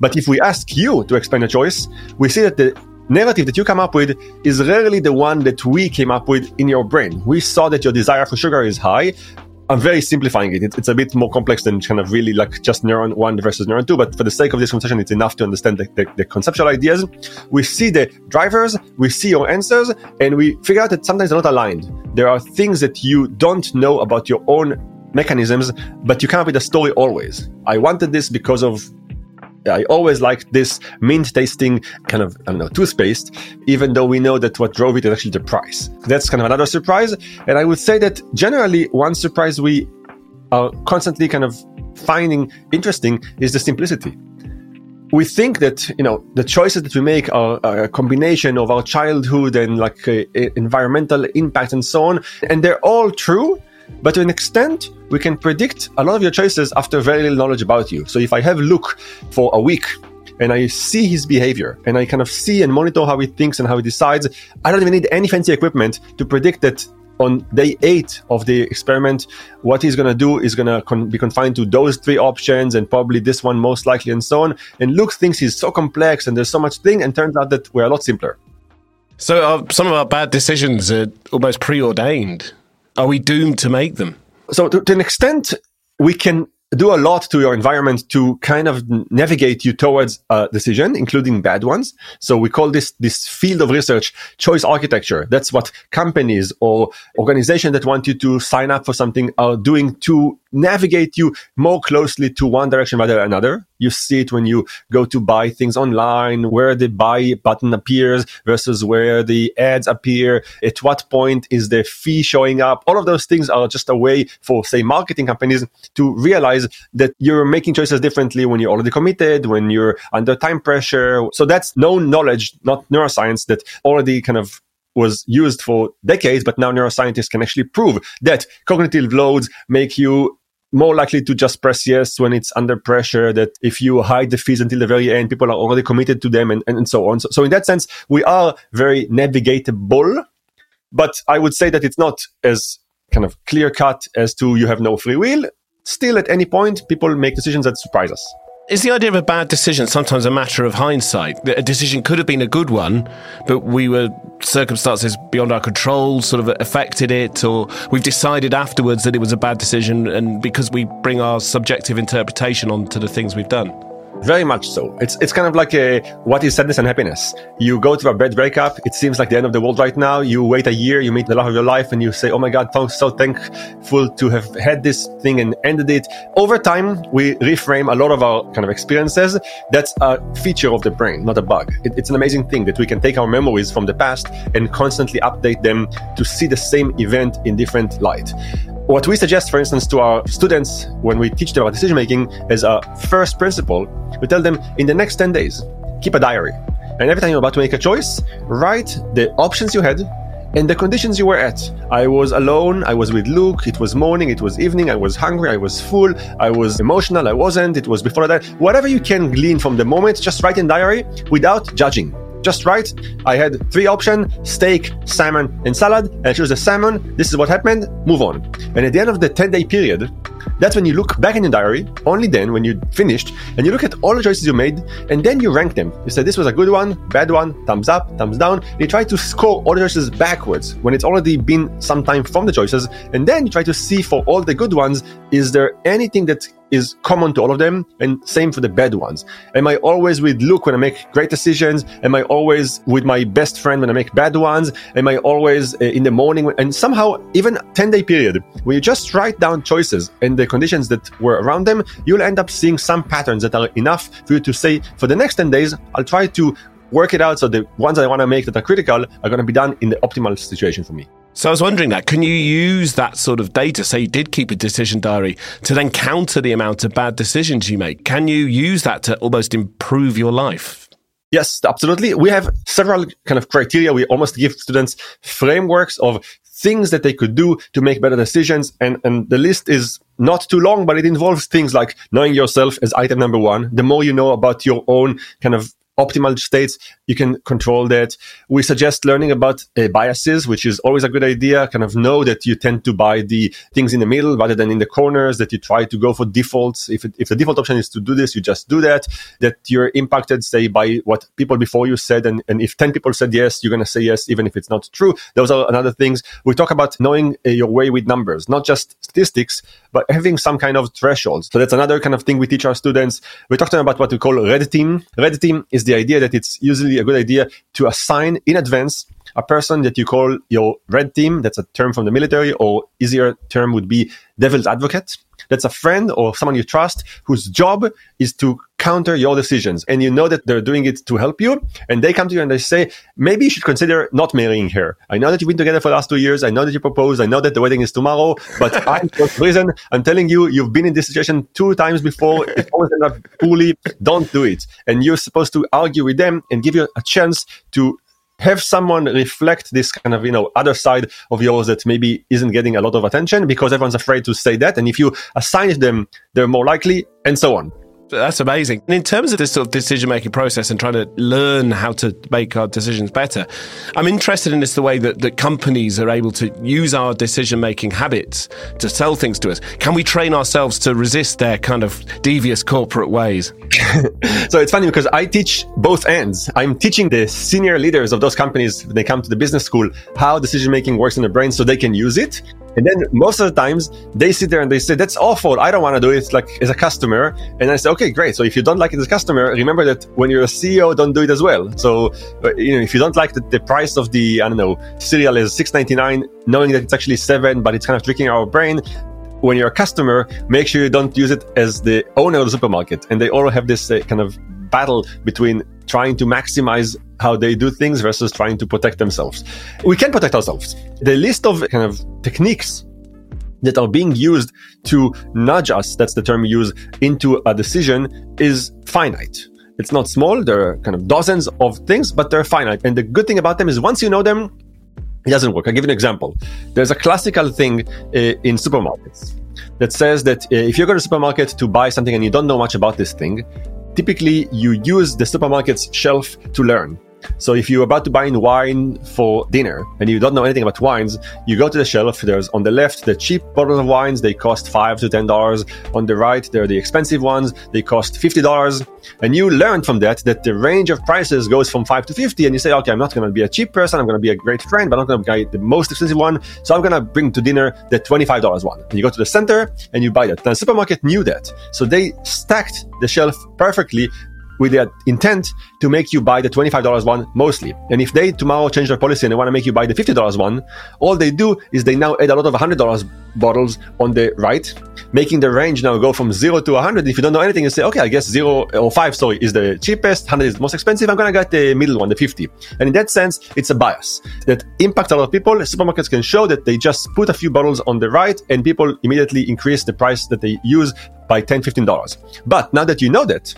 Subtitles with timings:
[0.00, 1.88] But if we ask you to explain a choice,
[2.18, 5.64] we see that the narrative that you come up with is rarely the one that
[5.64, 7.22] we came up with in your brain.
[7.24, 9.12] We saw that your desire for sugar is high.
[9.68, 10.62] I'm very simplifying it.
[10.78, 13.84] It's a bit more complex than kind of really like just neuron one versus neuron
[13.84, 13.96] two.
[13.96, 16.68] But for the sake of this conversation, it's enough to understand the, the, the conceptual
[16.68, 17.04] ideas.
[17.50, 21.38] We see the drivers, we see your answers, and we figure out that sometimes they're
[21.38, 21.90] not aligned.
[22.14, 24.80] There are things that you don't know about your own
[25.14, 25.72] mechanisms,
[26.04, 27.50] but you come up with a story always.
[27.66, 28.88] I wanted this because of
[29.68, 33.34] I always liked this mint tasting kind of, I don't know, toothpaste,
[33.66, 35.88] even though we know that what drove it is actually the price.
[36.06, 37.14] That's kind of another surprise.
[37.46, 39.88] And I would say that generally one surprise we
[40.52, 41.56] are constantly kind of
[41.96, 44.16] finding interesting is the simplicity.
[45.12, 48.82] We think that, you know, the choices that we make are a combination of our
[48.82, 52.24] childhood and like uh, environmental impact and so on.
[52.50, 53.62] And they're all true,
[54.02, 57.38] but to an extent, we can predict a lot of your choices after very little
[57.38, 58.04] knowledge about you.
[58.06, 58.98] So if I have Luke
[59.30, 59.86] for a week
[60.40, 63.58] and I see his behavior and I kind of see and monitor how he thinks
[63.58, 64.28] and how he decides,
[64.64, 66.86] I don't even need any fancy equipment to predict that
[67.18, 69.26] on day eight of the experiment,
[69.62, 72.74] what he's going to do is going to con- be confined to those three options
[72.74, 74.54] and probably this one most likely and so on.
[74.80, 77.72] And Luke thinks he's so complex and there's so much thing, and turns out that
[77.72, 78.36] we're a lot simpler.
[79.16, 82.52] So uh, some of our bad decisions are almost preordained.
[82.98, 84.16] Are we doomed to make them?
[84.50, 85.54] So to, to an extent,
[85.98, 90.48] we can do a lot to your environment to kind of navigate you towards a
[90.52, 91.94] decision, including bad ones.
[92.18, 95.26] So we call this this field of research choice architecture.
[95.30, 99.94] That's what companies or organizations that want you to sign up for something are doing
[100.00, 103.66] to navigate you more closely to one direction rather than another.
[103.78, 108.24] You see it when you go to buy things online, where the buy button appears
[108.44, 110.44] versus where the ads appear.
[110.62, 112.82] At what point is the fee showing up?
[112.86, 115.64] All of those things are just a way for, say, marketing companies
[115.94, 120.60] to realize that you're making choices differently when you're already committed, when you're under time
[120.60, 121.26] pressure.
[121.32, 124.60] So that's known knowledge, not neuroscience, that already kind of
[124.94, 130.38] was used for decades, but now neuroscientists can actually prove that cognitive loads make you
[130.72, 134.38] more likely to just press yes when it's under pressure that if you hide the
[134.38, 137.08] fees until the very end people are already committed to them and, and, and so
[137.08, 137.20] on.
[137.20, 140.24] So, so in that sense we are very navigatable
[140.92, 142.78] but i would say that it's not as
[143.12, 145.44] kind of clear cut as to you have no free will.
[145.84, 148.34] Still at any point people make decisions that surprise us
[148.68, 151.38] is the idea of a bad decision sometimes a matter of hindsight?
[151.48, 153.08] A decision could have been a good one,
[153.46, 154.08] but we were
[154.42, 159.30] circumstances beyond our control sort of affected it, or we've decided afterwards that it was
[159.30, 163.85] a bad decision, and because we bring our subjective interpretation onto the things we've done.
[164.22, 164.96] Very much so.
[165.00, 167.34] It's it's kind of like a what is sadness and happiness.
[167.58, 168.78] You go through a bad breakup.
[168.84, 170.20] It seems like the end of the world right now.
[170.20, 171.00] You wait a year.
[171.00, 173.10] You meet the love of your life, and you say, "Oh my God, I'm so
[173.10, 178.10] thankful to have had this thing and ended it." Over time, we reframe a lot
[178.10, 179.38] of our kind of experiences.
[179.70, 181.72] That's a feature of the brain, not a bug.
[181.84, 184.72] It, it's an amazing thing that we can take our memories from the past and
[184.72, 188.32] constantly update them to see the same event in different light.
[188.86, 192.30] What we suggest, for instance, to our students when we teach them about decision making
[192.50, 193.88] is a first principle.
[194.20, 195.62] We tell them in the next 10 days,
[196.00, 196.52] keep a diary.
[196.98, 200.00] And every time you're about to make a choice, write the options you had
[200.54, 201.60] and the conditions you were at.
[201.90, 205.14] I was alone, I was with Luke, it was morning, it was evening, I was
[205.14, 208.44] hungry, I was full, I was emotional, I wasn't, it was before that.
[208.58, 212.14] Whatever you can glean from the moment, just write in diary without judging
[212.46, 212.94] just write,
[213.26, 216.04] I had three options steak, salmon, and salad.
[216.12, 217.16] And I chose the salmon.
[217.16, 217.88] This is what happened.
[218.06, 218.36] Move on.
[218.76, 220.08] And at the end of the 10 day period,
[220.58, 223.72] that's when you look back in your diary, only then when you finished, and you
[223.72, 224.78] look at all the choices you made,
[225.10, 225.92] and then you rank them.
[226.04, 228.64] You say, this was a good one, bad one, thumbs up, thumbs down.
[228.78, 232.46] You try to score all the choices backwards when it's already been some time from
[232.46, 235.76] the choices, and then you try to see for all the good ones, is there
[235.84, 239.24] anything that is common to all of them and same for the bad ones
[239.54, 243.22] am i always with luke when i make great decisions am i always with my
[243.22, 246.74] best friend when i make bad ones am i always uh, in the morning and
[246.74, 251.20] somehow even 10 day period when you just write down choices and the conditions that
[251.20, 254.52] were around them you'll end up seeing some patterns that are enough for you to
[254.52, 256.56] say for the next 10 days i'll try to
[256.92, 259.38] work it out so the ones i want to make that are critical are going
[259.38, 262.22] to be done in the optimal situation for me so I was wondering that can
[262.22, 265.90] you use that sort of data, say you did keep a decision diary, to then
[265.90, 268.06] counter the amount of bad decisions you make?
[268.06, 270.88] Can you use that to almost improve your life?
[271.32, 272.14] Yes, absolutely.
[272.14, 273.92] We have several kind of criteria.
[273.92, 276.24] We almost give students frameworks of
[276.56, 278.72] things that they could do to make better decisions.
[278.80, 282.78] And, and the list is not too long, but it involves things like knowing yourself
[282.82, 283.68] as item number one.
[283.72, 288.16] The more you know about your own kind of optimal states, you can control that.
[288.48, 291.68] We suggest learning about uh, biases, which is always a good idea.
[291.68, 294.70] Kind of know that you tend to buy the things in the middle rather than
[294.70, 296.88] in the corners, that you try to go for defaults.
[296.88, 299.06] If, it, if the default option is to do this, you just do that,
[299.40, 302.26] that you're impacted, say, by what people before you said.
[302.26, 304.70] And, and if 10 people said yes, you're going to say yes, even if it's
[304.70, 305.14] not true.
[305.34, 306.22] Those are another things.
[306.44, 309.62] We talk about knowing uh, your way with numbers, not just statistics,
[309.92, 311.48] but having some kind of thresholds.
[311.50, 313.20] So that's another kind of thing we teach our students.
[313.48, 315.04] We talk to them about what we call red team.
[315.16, 319.06] Red team is the idea that it's usually a good idea to assign in advance
[319.34, 321.42] a person that you call your red team.
[321.42, 325.16] That's a term from the military, or easier term would be devil's advocate.
[325.48, 327.86] That's a friend or someone you trust whose job
[328.18, 329.84] is to counter your decisions.
[329.88, 331.66] And you know that they're doing it to help you.
[331.88, 334.96] And they come to you and they say, maybe you should consider not marrying her.
[335.08, 336.44] I know that you've been together for the last two years.
[336.44, 337.20] I know that you proposed.
[337.20, 340.72] I know that the wedding is tomorrow, but I, for reason, I'm telling you, you've
[340.72, 342.48] been in this situation two times before.
[342.50, 343.78] It always ended up poorly.
[344.02, 344.66] Don't do it.
[344.86, 347.98] And you're supposed to argue with them and give you a chance to
[348.38, 352.50] have someone reflect this kind of you know other side of yours that maybe isn't
[352.50, 354.76] getting a lot of attention because everyone's afraid to say that.
[354.78, 357.72] And if you assign them they're more likely and so on
[358.08, 358.82] That's amazing.
[358.86, 361.92] And in terms of this sort of decision making process and trying to learn how
[361.94, 363.46] to make our decisions better,
[363.96, 367.58] I'm interested in this the way that, that companies are able to use our decision
[367.58, 368.48] making habits
[368.78, 369.60] to sell things to us.
[369.80, 373.52] Can we train ourselves to resist their kind of devious corporate ways?
[374.48, 376.48] so it's funny because I teach both ends.
[376.54, 379.90] I'm teaching the senior leaders of those companies when they come to the business school
[380.16, 382.42] how decision making works in the brain so they can use it.
[382.76, 385.58] And then most of the times they sit there and they say, that's awful.
[385.60, 387.34] I don't want to do it like as a customer.
[387.60, 388.36] And I say, okay, great.
[388.36, 390.94] So if you don't like it as a customer, remember that when you're a CEO,
[390.94, 391.76] don't do it as well.
[391.76, 392.12] So,
[392.44, 394.78] uh, you know, if you don't like the, the price of the, I don't know,
[394.98, 398.80] cereal is 6.99, knowing that it's actually seven, but it's kind of tricking our brain,
[399.40, 402.50] when you're a customer, make sure you don't use it as the owner of the
[402.50, 403.06] supermarket.
[403.10, 404.38] And they all have this uh, kind of
[404.70, 409.44] battle between trying to maximize how they do things versus trying to protect themselves.
[409.84, 410.76] We can protect ourselves.
[411.00, 412.84] The list of kind of techniques
[413.62, 414.52] that are being used
[414.84, 419.38] to nudge us, that's the term we use, into a decision is finite.
[419.78, 422.80] It's not small, there are kind of dozens of things, but they're finite.
[422.84, 424.56] And the good thing about them is once you know them,
[425.26, 425.66] it doesn't work.
[425.66, 426.36] I'll give you an example.
[426.74, 429.34] There's a classical thing uh, in supermarkets
[429.78, 432.30] that says that uh, if you go to a supermarket to buy something and you
[432.30, 433.44] don't know much about this thing,
[433.96, 436.98] typically you use the supermarket's shelf to learn.
[437.38, 440.62] So if you're about to buy in wine for dinner and you don't know anything
[440.62, 442.20] about wines, you go to the shelf.
[442.20, 444.20] There's on the left the cheap bottles of wines.
[444.20, 445.64] They cost five to ten dollars.
[445.94, 447.52] On the right, there are the expensive ones.
[447.72, 448.82] They cost fifty dollars.
[449.22, 452.46] And you learn from that that the range of prices goes from five to fifty.
[452.46, 453.98] And you say, okay, I'm not going to be a cheap person.
[453.98, 455.90] I'm going to be a great friend, but I'm not going to buy the most
[455.90, 456.40] expensive one.
[456.62, 458.80] So I'm going to bring to dinner the twenty-five dollars one.
[458.90, 460.44] And you go to the center and you buy that.
[460.44, 464.08] The supermarket knew that, so they stacked the shelf perfectly
[464.58, 467.74] with the intent to make you buy the $25 one mostly.
[467.90, 469.94] And if they tomorrow change their policy and they want to make you buy the
[469.94, 470.64] $50 one,
[471.00, 474.72] all they do is they now add a lot of $100 bottles on the right,
[475.12, 477.06] making the range now go from zero to 100.
[477.06, 479.52] If you don't know anything, you say, okay, I guess zero or five, sorry, is
[479.52, 481.10] the cheapest, 100 is the most expensive.
[481.10, 482.48] I'm going to get the middle one, the 50.
[482.80, 485.54] And in that sense, it's a bias that impacts a lot of people.
[485.56, 488.96] Supermarkets can show that they just put a few bottles on the right and people
[489.02, 490.92] immediately increase the price that they use
[491.28, 492.42] by 10 $15.
[492.46, 493.54] But now that you know that,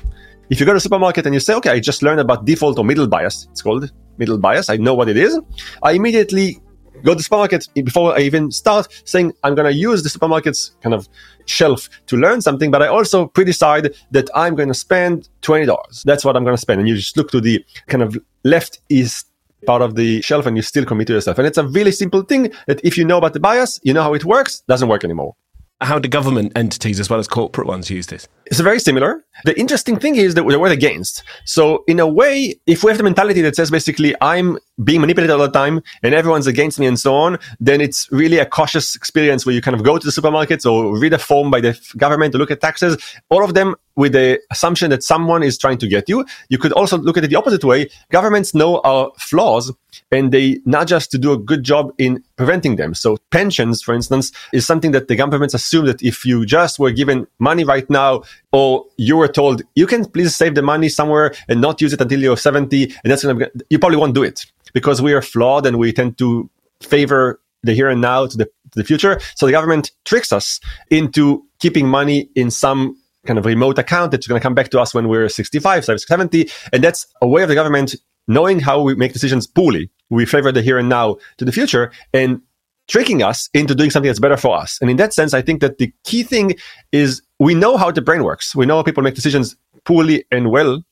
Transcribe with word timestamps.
if 0.50 0.60
you 0.60 0.66
go 0.66 0.72
to 0.72 0.78
a 0.78 0.80
supermarket 0.80 1.26
and 1.26 1.34
you 1.34 1.40
say, 1.40 1.54
okay, 1.54 1.70
I 1.70 1.80
just 1.80 2.02
learned 2.02 2.20
about 2.20 2.44
default 2.44 2.78
or 2.78 2.84
middle 2.84 3.06
bias, 3.06 3.46
it's 3.50 3.62
called 3.62 3.90
middle 4.16 4.38
bias, 4.38 4.68
I 4.68 4.76
know 4.76 4.94
what 4.94 5.08
it 5.08 5.16
is, 5.16 5.38
I 5.82 5.92
immediately 5.92 6.60
go 7.04 7.12
to 7.12 7.16
the 7.16 7.22
supermarket 7.22 7.68
before 7.74 8.16
I 8.16 8.20
even 8.20 8.50
start 8.50 8.88
saying 9.04 9.32
I'm 9.44 9.54
going 9.54 9.70
to 9.70 9.76
use 9.76 10.02
the 10.02 10.08
supermarket's 10.08 10.76
kind 10.82 10.94
of 10.94 11.08
shelf 11.46 11.88
to 12.06 12.16
learn 12.16 12.40
something, 12.40 12.70
but 12.70 12.82
I 12.82 12.88
also 12.88 13.26
pre-decide 13.26 13.94
that 14.10 14.28
I'm 14.34 14.54
going 14.54 14.68
to 14.68 14.74
spend 14.74 15.28
$20. 15.42 16.02
That's 16.04 16.24
what 16.24 16.36
I'm 16.36 16.44
going 16.44 16.56
to 16.56 16.60
spend. 16.60 16.80
And 16.80 16.88
you 16.88 16.96
just 16.96 17.16
look 17.16 17.30
to 17.30 17.40
the 17.40 17.64
kind 17.86 18.02
of 18.02 18.18
left 18.44 18.80
is 18.88 19.24
part 19.66 19.82
of 19.82 19.96
the 19.96 20.22
shelf 20.22 20.46
and 20.46 20.56
you 20.56 20.62
still 20.62 20.84
commit 20.84 21.06
to 21.08 21.14
yourself. 21.14 21.38
And 21.38 21.46
it's 21.46 21.58
a 21.58 21.66
really 21.66 21.92
simple 21.92 22.22
thing 22.22 22.52
that 22.66 22.84
if 22.84 22.96
you 22.96 23.04
know 23.04 23.18
about 23.18 23.32
the 23.32 23.40
bias, 23.40 23.80
you 23.82 23.92
know 23.92 24.02
how 24.02 24.14
it 24.14 24.24
works, 24.24 24.60
doesn't 24.60 24.88
work 24.88 25.04
anymore. 25.04 25.34
How 25.80 25.98
do 26.00 26.08
government 26.08 26.52
entities 26.56 26.98
as 26.98 27.08
well 27.08 27.20
as 27.20 27.28
corporate 27.28 27.68
ones 27.68 27.88
use 27.88 28.08
this? 28.08 28.26
It's 28.46 28.58
very 28.58 28.80
similar. 28.80 29.24
The 29.44 29.58
interesting 29.58 29.96
thing 29.98 30.16
is 30.16 30.34
that 30.34 30.44
we're 30.44 30.72
against. 30.72 31.22
So 31.44 31.84
in 31.86 32.00
a 32.00 32.06
way, 32.06 32.58
if 32.66 32.82
we 32.82 32.90
have 32.90 32.98
the 32.98 33.04
mentality 33.04 33.42
that 33.42 33.54
says 33.54 33.70
basically 33.70 34.14
I'm 34.20 34.58
being 34.84 35.00
manipulated 35.00 35.34
all 35.34 35.42
the 35.42 35.50
time 35.50 35.82
and 36.02 36.14
everyone's 36.14 36.46
against 36.46 36.78
me 36.78 36.86
and 36.86 36.98
so 36.98 37.14
on, 37.14 37.38
then 37.60 37.80
it's 37.80 38.10
really 38.12 38.38
a 38.38 38.46
cautious 38.46 38.94
experience 38.94 39.44
where 39.44 39.54
you 39.54 39.60
kind 39.60 39.74
of 39.74 39.82
go 39.82 39.98
to 39.98 40.06
the 40.06 40.12
supermarkets 40.12 40.70
or 40.70 40.98
read 40.98 41.12
a 41.12 41.18
form 41.18 41.50
by 41.50 41.60
the 41.60 41.78
government 41.96 42.32
to 42.32 42.38
look 42.38 42.50
at 42.50 42.60
taxes. 42.60 42.96
All 43.28 43.44
of 43.44 43.54
them 43.54 43.74
with 43.96 44.12
the 44.12 44.40
assumption 44.52 44.90
that 44.90 45.02
someone 45.02 45.42
is 45.42 45.58
trying 45.58 45.76
to 45.76 45.88
get 45.88 46.08
you. 46.08 46.24
You 46.48 46.58
could 46.58 46.72
also 46.72 46.96
look 46.98 47.16
at 47.16 47.24
it 47.24 47.28
the 47.28 47.36
opposite 47.36 47.64
way. 47.64 47.90
Governments 48.10 48.54
know 48.54 48.80
our 48.82 49.10
flaws 49.18 49.72
and 50.12 50.30
they 50.30 50.60
nudge 50.64 50.92
us 50.92 51.08
to 51.08 51.18
do 51.18 51.32
a 51.32 51.38
good 51.38 51.64
job 51.64 51.92
in 51.98 52.22
preventing 52.36 52.76
them. 52.76 52.94
So 52.94 53.16
pensions, 53.30 53.82
for 53.82 53.94
instance, 53.94 54.30
is 54.52 54.64
something 54.64 54.92
that 54.92 55.08
the 55.08 55.16
governments 55.16 55.52
assume 55.52 55.86
that 55.86 56.00
if 56.00 56.24
you 56.24 56.46
just 56.46 56.78
were 56.78 56.92
given 56.92 57.26
money 57.40 57.64
right 57.64 57.88
now, 57.90 58.22
or 58.52 58.84
you 58.96 59.16
were 59.16 59.28
told 59.28 59.62
you 59.74 59.86
can 59.86 60.04
please 60.04 60.34
save 60.34 60.54
the 60.54 60.62
money 60.62 60.88
somewhere 60.88 61.34
and 61.48 61.60
not 61.60 61.80
use 61.80 61.92
it 61.92 62.00
until 62.00 62.20
you're 62.20 62.36
70, 62.36 62.84
and 62.84 63.10
that's 63.10 63.24
gonna 63.24 63.48
you 63.68 63.78
probably 63.78 63.98
won't 63.98 64.14
do 64.14 64.22
it 64.22 64.46
because 64.72 65.02
we 65.02 65.12
are 65.12 65.22
flawed 65.22 65.66
and 65.66 65.78
we 65.78 65.92
tend 65.92 66.18
to 66.18 66.50
favor 66.80 67.40
the 67.62 67.74
here 67.74 67.88
and 67.88 68.00
now 68.00 68.26
to 68.26 68.36
the, 68.36 68.44
to 68.44 68.76
the 68.76 68.84
future. 68.84 69.20
So 69.34 69.46
the 69.46 69.52
government 69.52 69.90
tricks 70.04 70.32
us 70.32 70.60
into 70.90 71.44
keeping 71.58 71.88
money 71.88 72.30
in 72.34 72.50
some 72.50 72.96
kind 73.26 73.38
of 73.38 73.46
remote 73.46 73.78
account 73.78 74.12
that's 74.12 74.26
going 74.26 74.40
to 74.40 74.42
come 74.42 74.54
back 74.54 74.70
to 74.70 74.80
us 74.80 74.94
when 74.94 75.08
we're 75.08 75.28
65, 75.28 75.84
70. 75.84 76.50
And 76.72 76.82
that's 76.82 77.06
a 77.20 77.26
way 77.26 77.42
of 77.42 77.48
the 77.48 77.54
government 77.54 77.96
knowing 78.26 78.60
how 78.60 78.80
we 78.82 78.94
make 78.94 79.12
decisions 79.12 79.46
poorly. 79.46 79.90
We 80.10 80.24
favor 80.26 80.52
the 80.52 80.62
here 80.62 80.78
and 80.78 80.88
now 80.88 81.16
to 81.38 81.44
the 81.44 81.52
future 81.52 81.92
and 82.12 82.40
tricking 82.86 83.22
us 83.22 83.50
into 83.52 83.74
doing 83.74 83.90
something 83.90 84.08
that's 84.08 84.20
better 84.20 84.36
for 84.36 84.56
us. 84.56 84.78
And 84.80 84.90
in 84.90 84.96
that 84.96 85.12
sense, 85.12 85.34
I 85.34 85.42
think 85.42 85.60
that 85.60 85.78
the 85.78 85.92
key 86.04 86.22
thing 86.22 86.54
is 86.92 87.22
we 87.38 87.54
know 87.54 87.76
how 87.76 87.90
the 87.90 88.02
brain 88.02 88.24
works. 88.24 88.54
We 88.54 88.66
know 88.66 88.76
how 88.76 88.82
people 88.82 89.02
make 89.02 89.14
decisions 89.14 89.56
poorly 89.84 90.24
and 90.30 90.50
well. 90.50 90.82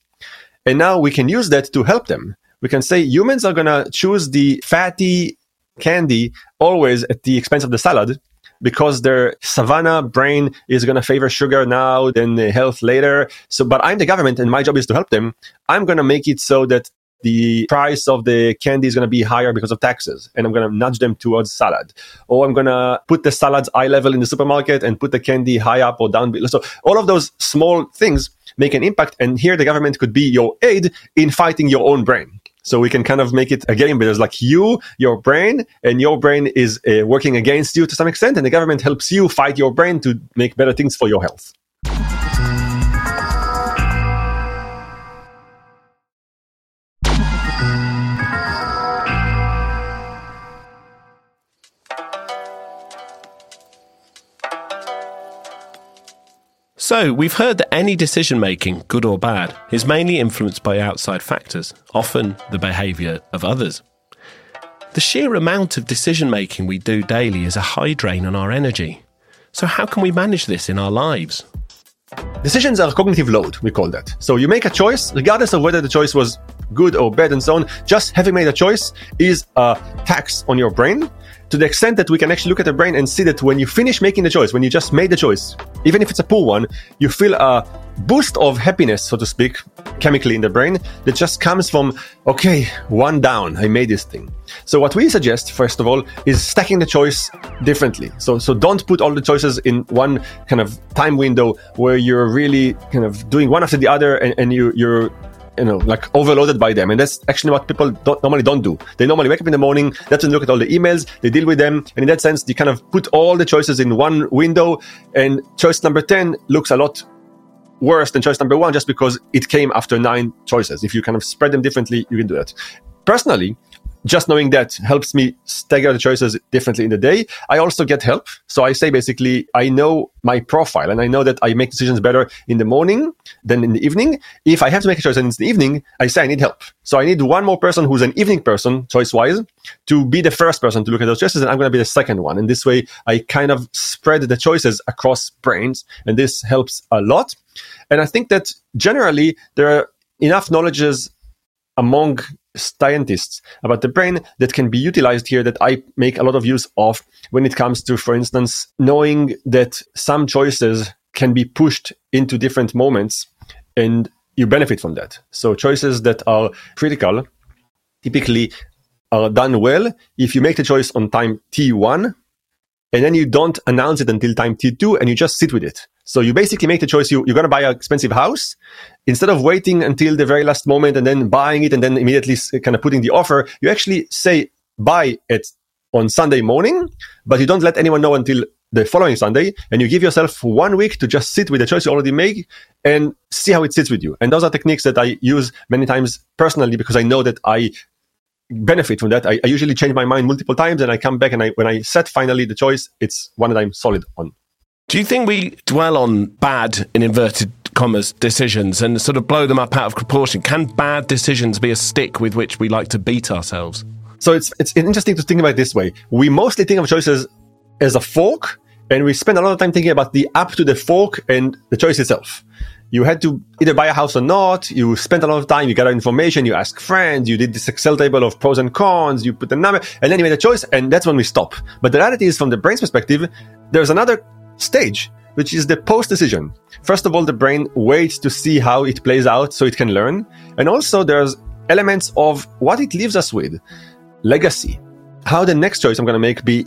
And 0.67 0.79
now 0.79 0.99
we 0.99 1.11
can 1.11 1.29
use 1.29 1.49
that 1.51 1.73
to 1.73 1.85
help 1.85 2.09
them. 2.09 2.37
We 2.63 2.69
can 2.69 2.83
say 2.83 3.01
humans 3.01 3.45
are 3.45 3.53
going 3.53 3.67
to 3.67 3.91
choose 3.91 4.31
the 4.31 4.63
fatty 4.65 5.39
candy 5.81 6.33
always 6.59 7.05
at 7.05 7.23
the 7.25 7.37
expense 7.37 7.65
of 7.65 7.71
the 7.71 7.79
salad 7.79 8.19
because 8.63 9.03
their 9.03 9.35
savannah 9.43 10.03
brain 10.03 10.55
is 10.69 10.85
going 10.85 10.97
to 10.97 11.03
favor 11.03 11.29
sugar 11.29 11.67
now 11.67 12.11
than 12.11 12.37
health 12.39 12.83
later. 12.83 13.29
So, 13.49 13.65
but 13.65 13.85
I'm 13.85 13.99
the 13.99 14.07
government 14.07 14.39
and 14.39 14.51
my 14.51 14.63
job 14.63 14.77
is 14.77 14.87
to 14.87 14.95
help 14.95 15.11
them. 15.11 15.35
I'm 15.69 15.85
going 15.85 15.99
to 15.99 16.05
make 16.05 16.27
it 16.27 16.41
so 16.41 16.65
that 16.67 16.91
the 17.23 17.67
price 17.67 18.07
of 18.09 18.25
the 18.25 18.55
candy 18.55 18.87
is 18.87 18.95
going 18.95 19.07
to 19.07 19.11
be 19.11 19.23
higher 19.23 19.53
because 19.53 19.73
of 19.73 19.81
taxes 19.81 20.29
and 20.35 20.47
i'm 20.47 20.53
going 20.53 20.69
to 20.69 20.77
nudge 20.77 20.99
them 20.99 21.15
towards 21.17 21.51
salad 21.51 21.93
or 22.29 22.45
i'm 22.45 22.53
going 22.53 22.67
to 22.67 23.01
put 23.09 23.23
the 23.23 23.33
salads 23.33 23.71
eye 23.75 23.87
level 23.87 24.13
in 24.13 24.21
the 24.21 24.27
supermarket 24.27 24.83
and 24.83 25.01
put 25.01 25.13
the 25.13 25.21
candy 25.21 25.57
high 25.57 25.81
up 25.81 25.97
or 25.99 26.09
down 26.09 26.31
below 26.31 26.47
so 26.47 26.63
all 26.85 26.99
of 26.99 27.07
those 27.07 27.33
small 27.39 27.87
things 27.95 28.31
make 28.59 28.75
an 28.75 28.85
impact 28.85 29.17
and 29.19 29.41
here 29.41 29.57
the 29.57 29.65
government 29.65 29.99
could 29.99 30.13
be 30.13 30.21
your 30.21 30.57
aid 30.63 30.93
in 31.17 31.31
fighting 31.31 31.69
your 31.69 31.89
own 31.89 32.05
brain 32.05 32.36
so 32.67 32.81
we 32.81 32.91
can 32.91 33.05
kind 33.05 33.21
of 33.21 33.33
make 33.33 33.51
it 33.51 33.65
a 33.69 33.75
game 33.75 33.99
but 33.99 34.05
there's 34.05 34.19
like 34.19 34.43
you 34.43 34.79
your 34.99 35.17
brain 35.17 35.65
and 35.83 36.01
your 36.01 36.19
brain 36.19 36.49
is 36.49 36.81
uh, 36.87 37.07
working 37.07 37.37
against 37.37 37.77
you 37.77 37.87
to 37.87 37.95
some 37.95 38.09
extent 38.09 38.37
and 38.37 38.45
the 38.45 38.51
government 38.51 38.83
helps 38.83 39.11
you 39.11 39.29
fight 39.29 39.57
your 39.57 39.73
brain 39.73 40.01
to 40.01 40.21
make 40.35 40.57
better 40.57 40.73
things 40.73 40.95
for 40.97 41.09
your 41.09 41.23
health 41.23 41.53
So, 56.87 57.13
we've 57.13 57.33
heard 57.33 57.59
that 57.59 57.75
any 57.75 57.97
decision 57.97 58.39
making, 58.39 58.85
good 58.87 59.05
or 59.05 59.19
bad, 59.19 59.53
is 59.73 59.85
mainly 59.85 60.21
influenced 60.21 60.63
by 60.63 60.79
outside 60.79 61.21
factors, 61.21 61.75
often 61.95 62.37
the 62.53 62.61
behaviour 62.61 63.19
of 63.33 63.45
others. 63.45 63.83
The 64.93 65.01
sheer 65.01 65.35
amount 65.35 65.79
of 65.79 65.89
decision 65.89 66.31
making 66.31 66.69
we 66.69 66.79
do 66.79 67.03
daily 67.03 67.43
is 67.43 67.57
a 67.57 67.61
high 67.61 67.95
drain 67.95 68.25
on 68.25 68.37
our 68.37 68.53
energy. 68.53 69.03
So, 69.51 69.67
how 69.67 69.85
can 69.85 70.01
we 70.01 70.13
manage 70.13 70.47
this 70.47 70.69
in 70.69 70.79
our 70.79 70.93
lives? 70.93 71.43
decisions 72.45 72.79
are 72.79 72.93
cognitive 72.93 73.29
load, 73.29 73.59
we 73.59 73.73
call 73.73 73.91
that. 73.91 74.15
So 74.21 74.37
you 74.37 74.47
make 74.47 74.65
a 74.65 74.71
choice, 74.71 75.13
regardless 75.13 75.53
of 75.53 75.63
whether 75.63 75.81
the 75.81 75.89
choice 75.89 76.15
was 76.15 76.39
good 76.73 76.95
or 76.95 77.11
bad 77.11 77.33
and 77.33 77.43
so 77.43 77.57
on, 77.57 77.67
just 77.85 78.13
having 78.13 78.35
made 78.35 78.47
a 78.47 78.53
choice 78.53 78.93
is 79.19 79.45
a 79.57 79.77
tax 80.05 80.45
on 80.47 80.57
your 80.57 80.71
brain 80.71 81.11
to 81.51 81.57
the 81.57 81.65
extent 81.65 81.97
that 81.97 82.11
we 82.11 82.19
can 82.19 82.31
actually 82.31 82.51
look 82.51 82.61
at 82.61 82.67
the 82.67 82.73
brain 82.73 82.95
and 82.97 83.09
see 83.09 83.23
that 83.23 83.43
when 83.43 83.59
you 83.59 83.67
finish 83.67 84.01
making 84.01 84.25
the 84.25 84.31
choice, 84.31 84.53
when 84.53 84.63
you 84.63 84.71
just 84.71 84.93
made 84.93 85.11
the 85.11 85.17
choice, 85.17 85.57
even 85.85 86.03
if 86.03 86.11
it's 86.11 86.19
a 86.19 86.25
poor 86.25 86.45
one, 86.45 86.67
you 86.99 87.09
feel 87.09 87.35
a 87.35 87.67
boost 88.01 88.37
of 88.39 88.59
happiness, 88.59 89.03
so 89.03 89.17
to 89.17 89.25
speak, 89.25 89.59
chemically 90.01 90.35
in 90.35 90.41
the 90.41 90.51
brain 90.51 90.79
that 91.05 91.15
just 91.15 91.41
comes 91.41 91.71
from, 91.71 91.99
okay, 92.27 92.65
one 92.89 93.21
down, 93.21 93.57
I 93.57 93.69
made 93.69 93.89
this 93.89 94.05
thing. 94.05 94.33
So 94.65 94.81
what 94.81 94.95
we 94.95 95.09
suggest, 95.09 95.53
first 95.53 95.81
of 95.81 95.87
all, 95.87 96.05
is 96.27 96.43
stacking 96.43 96.79
the 96.79 96.87
choice 96.87 97.31
differently. 97.65 98.11
So, 98.19 98.39
so 98.39 98.53
don't 98.53 98.87
put 98.87 99.01
all 99.01 99.15
the 99.15 99.21
choices 99.21 99.59
in 99.59 99.81
one 99.85 100.23
kind 100.49 100.61
of 100.61 100.79
time 100.95 101.17
window 101.17 101.55
where 101.77 101.97
you're 101.97 102.29
really 102.29 102.75
kind 102.93 103.05
of 103.05 103.29
doing 103.31 103.51
one 103.51 103.63
after 103.63 103.77
the 103.77 103.89
other 103.89 104.17
and, 104.17 104.35
and 104.39 104.53
you, 104.53 104.73
you're 104.75 105.11
you 105.59 105.65
know, 105.65 105.79
like 105.79 106.15
overloaded 106.15 106.59
by 106.59 106.73
them. 106.73 106.91
And 106.91 107.01
that's 107.01 107.21
actually 107.29 107.51
what 107.51 107.69
people 107.69 107.91
don't, 107.91 108.23
normally 108.23 108.43
don't 108.43 108.63
do. 108.63 108.79
They 108.97 109.07
normally 109.07 109.29
wake 109.29 109.41
up 109.41 109.47
in 109.47 109.53
the 109.53 109.59
morning, 109.59 109.95
that's 110.09 110.25
when 110.25 110.31
they 110.31 110.37
look 110.37 110.43
at 110.43 110.51
all 110.51 110.59
the 110.59 110.67
emails, 110.67 111.07
they 111.21 111.31
deal 111.31 111.47
with 111.47 111.59
them. 111.59 111.85
And 111.97 112.03
in 112.03 112.07
that 112.07 112.21
sense, 112.21 112.45
you 112.47 112.55
kind 112.55 112.71
of 112.71 112.89
put 112.91 113.07
all 113.09 113.37
the 113.37 113.45
choices 113.45 113.81
in 113.81 113.97
one 113.97 114.29
window 114.31 114.79
and 115.15 115.41
choice 115.57 115.83
number 115.83 116.03
10 116.03 116.37
looks 116.49 116.71
a 116.71 116.77
lot 116.77 117.03
worse 117.81 118.11
than 118.11 118.23
choice 118.23 118.41
number 118.41 118.57
one 118.57 118.73
just 118.73 118.87
because 118.87 119.19
it 119.33 119.49
came 119.49 119.71
after 119.75 119.99
nine 119.99 120.33
choices. 120.47 120.83
If 120.83 120.95
you 120.95 121.03
kind 121.03 121.17
of 121.17 121.25
spread 121.25 121.53
them 121.53 121.63
differently, 121.63 122.07
you 122.11 122.19
can 122.19 122.27
do 122.27 122.35
that. 122.35 122.53
Personally, 123.05 123.57
just 124.07 124.29
knowing 124.29 124.51
that 124.51 124.75
helps 124.75 125.15
me 125.15 125.37
stagger 125.45 125.93
the 125.93 125.99
choices 125.99 126.39
differently 126.53 126.85
in 126.85 126.91
the 126.91 126.99
day. 126.99 127.27
I 127.51 127.59
also 127.59 127.85
get 127.85 128.03
help. 128.03 128.29
So 128.47 128.65
I 128.65 128.73
say 128.73 128.91
basically, 128.91 129.47
I 129.55 129.69
know 129.69 130.11
my 130.23 130.41
profile 130.41 130.91
and 130.91 131.01
I 131.01 131.07
know 131.07 131.23
that 131.25 131.39
I 131.43 131.55
make 131.55 131.71
decisions 131.71 132.01
better 132.01 132.31
in 132.49 132.59
the 132.59 132.65
morning 132.65 133.13
than 133.45 133.65
in 133.65 133.73
the 133.73 133.85
evening. 133.85 134.21
If 134.45 134.63
I 134.63 134.71
have 134.71 134.83
to 134.83 134.89
make 134.89 134.99
a 134.99 135.03
choice 135.03 135.17
and 135.17 135.29
it's 135.29 135.39
in 135.39 135.45
the 135.45 135.51
evening, 135.51 135.83
I 136.01 136.07
say 136.07 136.23
I 136.23 136.27
need 136.27 136.41
help. 136.41 136.63
So 136.85 136.99
I 136.99 137.05
need 137.05 137.21
one 137.21 137.45
more 137.45 137.59
person 137.59 137.85
who's 137.85 138.03
an 138.03 138.13
evening 138.17 138.43
person, 138.43 138.87
choice 138.87 139.13
wise, 139.13 139.41
to 139.87 140.07
be 140.07 140.21
the 140.21 140.31
first 140.31 140.61
person 140.61 140.85
to 140.85 140.91
look 140.91 141.01
at 141.01 141.07
those 141.07 141.21
choices. 141.21 141.43
And 141.43 141.51
I'm 141.51 141.59
going 141.59 141.67
to 141.67 141.73
be 141.73 141.79
the 141.79 141.85
second 141.85 142.23
one. 142.23 142.39
And 142.39 142.49
this 142.49 142.65
way 142.65 142.87
I 143.07 143.19
kind 143.19 143.51
of 143.51 143.69
spread 143.73 144.23
the 144.23 144.37
choices 144.37 144.81
across 144.87 145.31
brains. 145.43 145.85
And 146.07 146.17
this 146.17 146.43
helps 146.43 146.87
a 146.93 147.01
lot. 147.01 147.35
And 147.91 148.01
I 148.01 148.07
think 148.07 148.29
that 148.29 148.53
generally 148.77 149.37
there 149.57 149.69
are 149.69 149.91
enough 150.21 150.51
knowledges 150.51 151.11
among 151.77 152.21
scientists 152.57 153.43
about 153.63 153.81
the 153.81 153.89
brain 153.89 154.21
that 154.39 154.53
can 154.53 154.71
be 154.71 154.79
utilized 154.79 155.29
here 155.29 155.43
that 155.43 155.57
I 155.61 155.83
make 155.97 156.19
a 156.19 156.23
lot 156.23 156.35
of 156.35 156.47
use 156.47 156.67
of 156.77 157.03
when 157.31 157.47
it 157.47 157.57
comes 157.57 157.83
to, 157.85 157.97
for 157.97 158.15
instance, 158.15 158.69
knowing 158.79 159.35
that 159.45 159.83
some 159.95 160.27
choices 160.27 160.91
can 161.15 161.33
be 161.33 161.45
pushed 161.45 161.93
into 162.13 162.39
different 162.39 162.75
moments 162.75 163.27
and 163.77 164.11
you 164.37 164.47
benefit 164.47 164.81
from 164.81 164.95
that. 164.95 165.19
So 165.31 165.55
choices 165.55 166.03
that 166.03 166.23
are 166.27 166.51
critical 166.77 167.27
typically 168.03 168.53
are 169.13 169.31
done 169.31 169.61
well 169.61 169.93
if 170.19 170.35
you 170.35 170.41
make 170.41 170.57
the 170.57 170.63
choice 170.63 170.91
on 170.93 171.11
time 171.11 171.41
T1 171.53 172.15
and 172.93 173.05
then 173.05 173.15
you 173.15 173.27
don't 173.27 173.59
announce 173.67 174.01
it 174.01 174.11
until 174.11 174.35
time 174.35 174.57
T2 174.57 175.01
and 175.01 175.09
you 175.09 175.15
just 175.15 175.39
sit 175.39 175.53
with 175.53 175.65
it. 175.65 175.87
So 176.07 176.21
you 176.21 176.33
basically 176.33 176.69
make 176.69 176.81
the 176.81 176.87
choice 176.87 177.11
you, 177.11 177.25
you're 177.27 177.35
going 177.35 177.45
to 177.45 177.49
buy 177.49 177.63
an 177.63 177.75
expensive 177.75 178.13
house 178.13 178.55
instead 179.09 179.29
of 179.29 179.43
waiting 179.43 179.83
until 179.83 180.17
the 180.17 180.25
very 180.25 180.45
last 180.45 180.65
moment 180.65 180.97
and 180.97 181.05
then 181.05 181.29
buying 181.29 181.65
it 181.65 181.73
and 181.73 181.83
then 181.83 181.99
immediately 181.99 182.37
kind 182.61 182.77
of 182.77 182.81
putting 182.81 183.01
the 183.01 183.11
offer. 183.11 183.49
You 183.61 183.71
actually 183.71 184.07
say 184.11 184.51
buy 184.79 185.19
it 185.29 185.49
on 185.93 186.09
Sunday 186.09 186.43
morning, 186.43 186.89
but 187.27 187.41
you 187.41 187.47
don't 187.47 187.63
let 187.63 187.77
anyone 187.77 188.01
know 188.01 188.15
until 188.15 188.45
the 188.71 188.85
following 188.85 189.17
Sunday 189.17 189.53
and 189.73 189.83
you 189.83 189.89
give 189.89 190.03
yourself 190.03 190.45
one 190.45 190.77
week 190.77 190.99
to 190.99 191.09
just 191.09 191.35
sit 191.35 191.51
with 191.51 191.61
the 191.61 191.67
choice 191.67 191.85
you 191.85 191.91
already 191.91 192.13
make 192.13 192.47
and 192.85 193.13
see 193.33 193.51
how 193.51 193.65
it 193.65 193.73
sits 193.73 193.91
with 193.91 194.05
you. 194.05 194.17
And 194.21 194.33
those 194.33 194.45
are 194.45 194.51
techniques 194.51 194.85
that 194.85 194.99
I 194.99 195.19
use 195.21 195.51
many 195.71 195.87
times 195.87 196.21
personally 196.37 196.77
because 196.77 196.95
I 196.95 197.03
know 197.03 197.25
that 197.25 197.41
I 197.45 197.73
benefit 198.51 199.01
from 199.01 199.09
that. 199.09 199.27
I, 199.27 199.41
I 199.43 199.49
usually 199.49 199.75
change 199.75 199.95
my 199.95 200.05
mind 200.05 200.29
multiple 200.29 200.55
times 200.55 200.81
and 200.83 200.93
I 200.93 200.99
come 200.99 201.19
back 201.19 201.33
and 201.33 201.43
I, 201.43 201.49
when 201.57 201.67
I 201.67 201.81
set 201.83 202.09
finally 202.09 202.45
the 202.45 202.55
choice, 202.55 202.89
it's 203.01 203.31
one 203.35 203.51
that 203.51 203.59
I'm 203.59 203.73
solid 203.73 204.05
on. 204.17 204.33
Do 204.89 204.99
you 204.99 205.05
think 205.05 205.27
we 205.27 205.51
dwell 205.67 205.97
on 205.97 206.27
bad, 206.27 206.89
in 206.95 207.03
inverted 207.03 207.51
commas, 207.75 208.13
decisions 208.13 208.83
and 208.83 209.03
sort 209.03 209.17
of 209.17 209.27
blow 209.27 209.45
them 209.45 209.59
up 209.59 209.77
out 209.77 209.87
of 209.87 209.97
proportion? 209.97 210.41
Can 210.41 210.67
bad 210.67 211.09
decisions 211.09 211.59
be 211.59 211.73
a 211.73 211.77
stick 211.77 212.21
with 212.21 212.37
which 212.37 212.61
we 212.61 212.69
like 212.69 212.87
to 212.89 212.99
beat 213.01 213.33
ourselves? 213.33 213.85
So 214.21 214.33
it's 214.33 214.53
it's 214.61 214.77
interesting 214.77 215.17
to 215.17 215.23
think 215.23 215.41
about 215.41 215.51
it 215.51 215.57
this 215.57 215.75
way. 215.75 215.93
We 216.11 216.29
mostly 216.29 216.65
think 216.65 216.79
of 216.79 216.87
choices 216.87 217.27
as 217.81 217.97
a 217.97 218.01
fork, 218.01 218.61
and 218.89 219.03
we 219.03 219.13
spend 219.13 219.39
a 219.39 219.41
lot 219.41 219.51
of 219.51 219.59
time 219.59 219.73
thinking 219.73 219.91
about 219.91 220.13
the 220.13 220.29
up 220.37 220.53
to 220.53 220.65
the 220.65 220.77
fork 220.77 221.25
and 221.29 221.57
the 221.71 221.77
choice 221.77 221.99
itself. 221.99 222.45
You 222.91 223.03
had 223.03 223.21
to 223.23 223.43
either 223.61 223.75
buy 223.75 223.87
a 223.87 223.93
house 223.93 224.15
or 224.15 224.21
not. 224.21 224.71
You 224.71 224.95
spent 224.95 225.25
a 225.25 225.27
lot 225.27 225.39
of 225.39 225.49
time. 225.49 225.69
You 225.69 225.75
gather 225.75 225.91
information. 225.91 226.47
You 226.47 226.55
ask 226.55 226.79
friends. 226.79 227.29
You 227.29 227.37
did 227.37 227.53
this 227.53 227.67
Excel 227.67 227.97
table 227.97 228.23
of 228.23 228.39
pros 228.39 228.59
and 228.59 228.73
cons. 228.73 229.27
You 229.27 229.33
put 229.33 229.49
the 229.49 229.57
number, 229.57 229.81
and 230.01 230.13
then 230.13 230.21
you 230.21 230.23
made 230.23 230.33
a 230.33 230.37
choice. 230.37 230.63
And 230.63 230.93
that's 230.93 231.05
when 231.05 231.17
we 231.17 231.25
stop. 231.25 231.57
But 231.83 231.91
the 231.91 231.99
reality 231.99 232.27
is, 232.27 232.39
from 232.39 232.51
the 232.51 232.57
brain's 232.57 232.81
perspective, 232.81 233.29
there's 233.73 233.91
another 233.91 234.25
stage, 234.57 235.11
which 235.35 235.53
is 235.55 235.67
the 235.67 235.77
post 235.77 236.09
decision. 236.09 236.53
First 236.83 237.07
of 237.07 237.15
all, 237.15 237.25
the 237.25 237.33
brain 237.33 237.67
waits 237.75 238.19
to 238.21 238.31
see 238.31 238.59
how 238.59 238.85
it 238.85 239.03
plays 239.05 239.27
out 239.27 239.53
so 239.53 239.65
it 239.65 239.77
can 239.77 239.93
learn. 239.93 240.27
And 240.59 240.69
also 240.69 241.05
there's 241.05 241.37
elements 241.69 242.13
of 242.17 242.45
what 242.61 242.81
it 242.81 242.95
leaves 242.95 243.17
us 243.17 243.33
with. 243.33 243.59
Legacy. 244.23 244.81
How 245.25 245.45
the 245.45 245.55
next 245.55 245.81
choice 245.81 245.99
I'm 245.99 246.05
going 246.05 246.15
to 246.15 246.21
make 246.21 246.45
be 246.45 246.67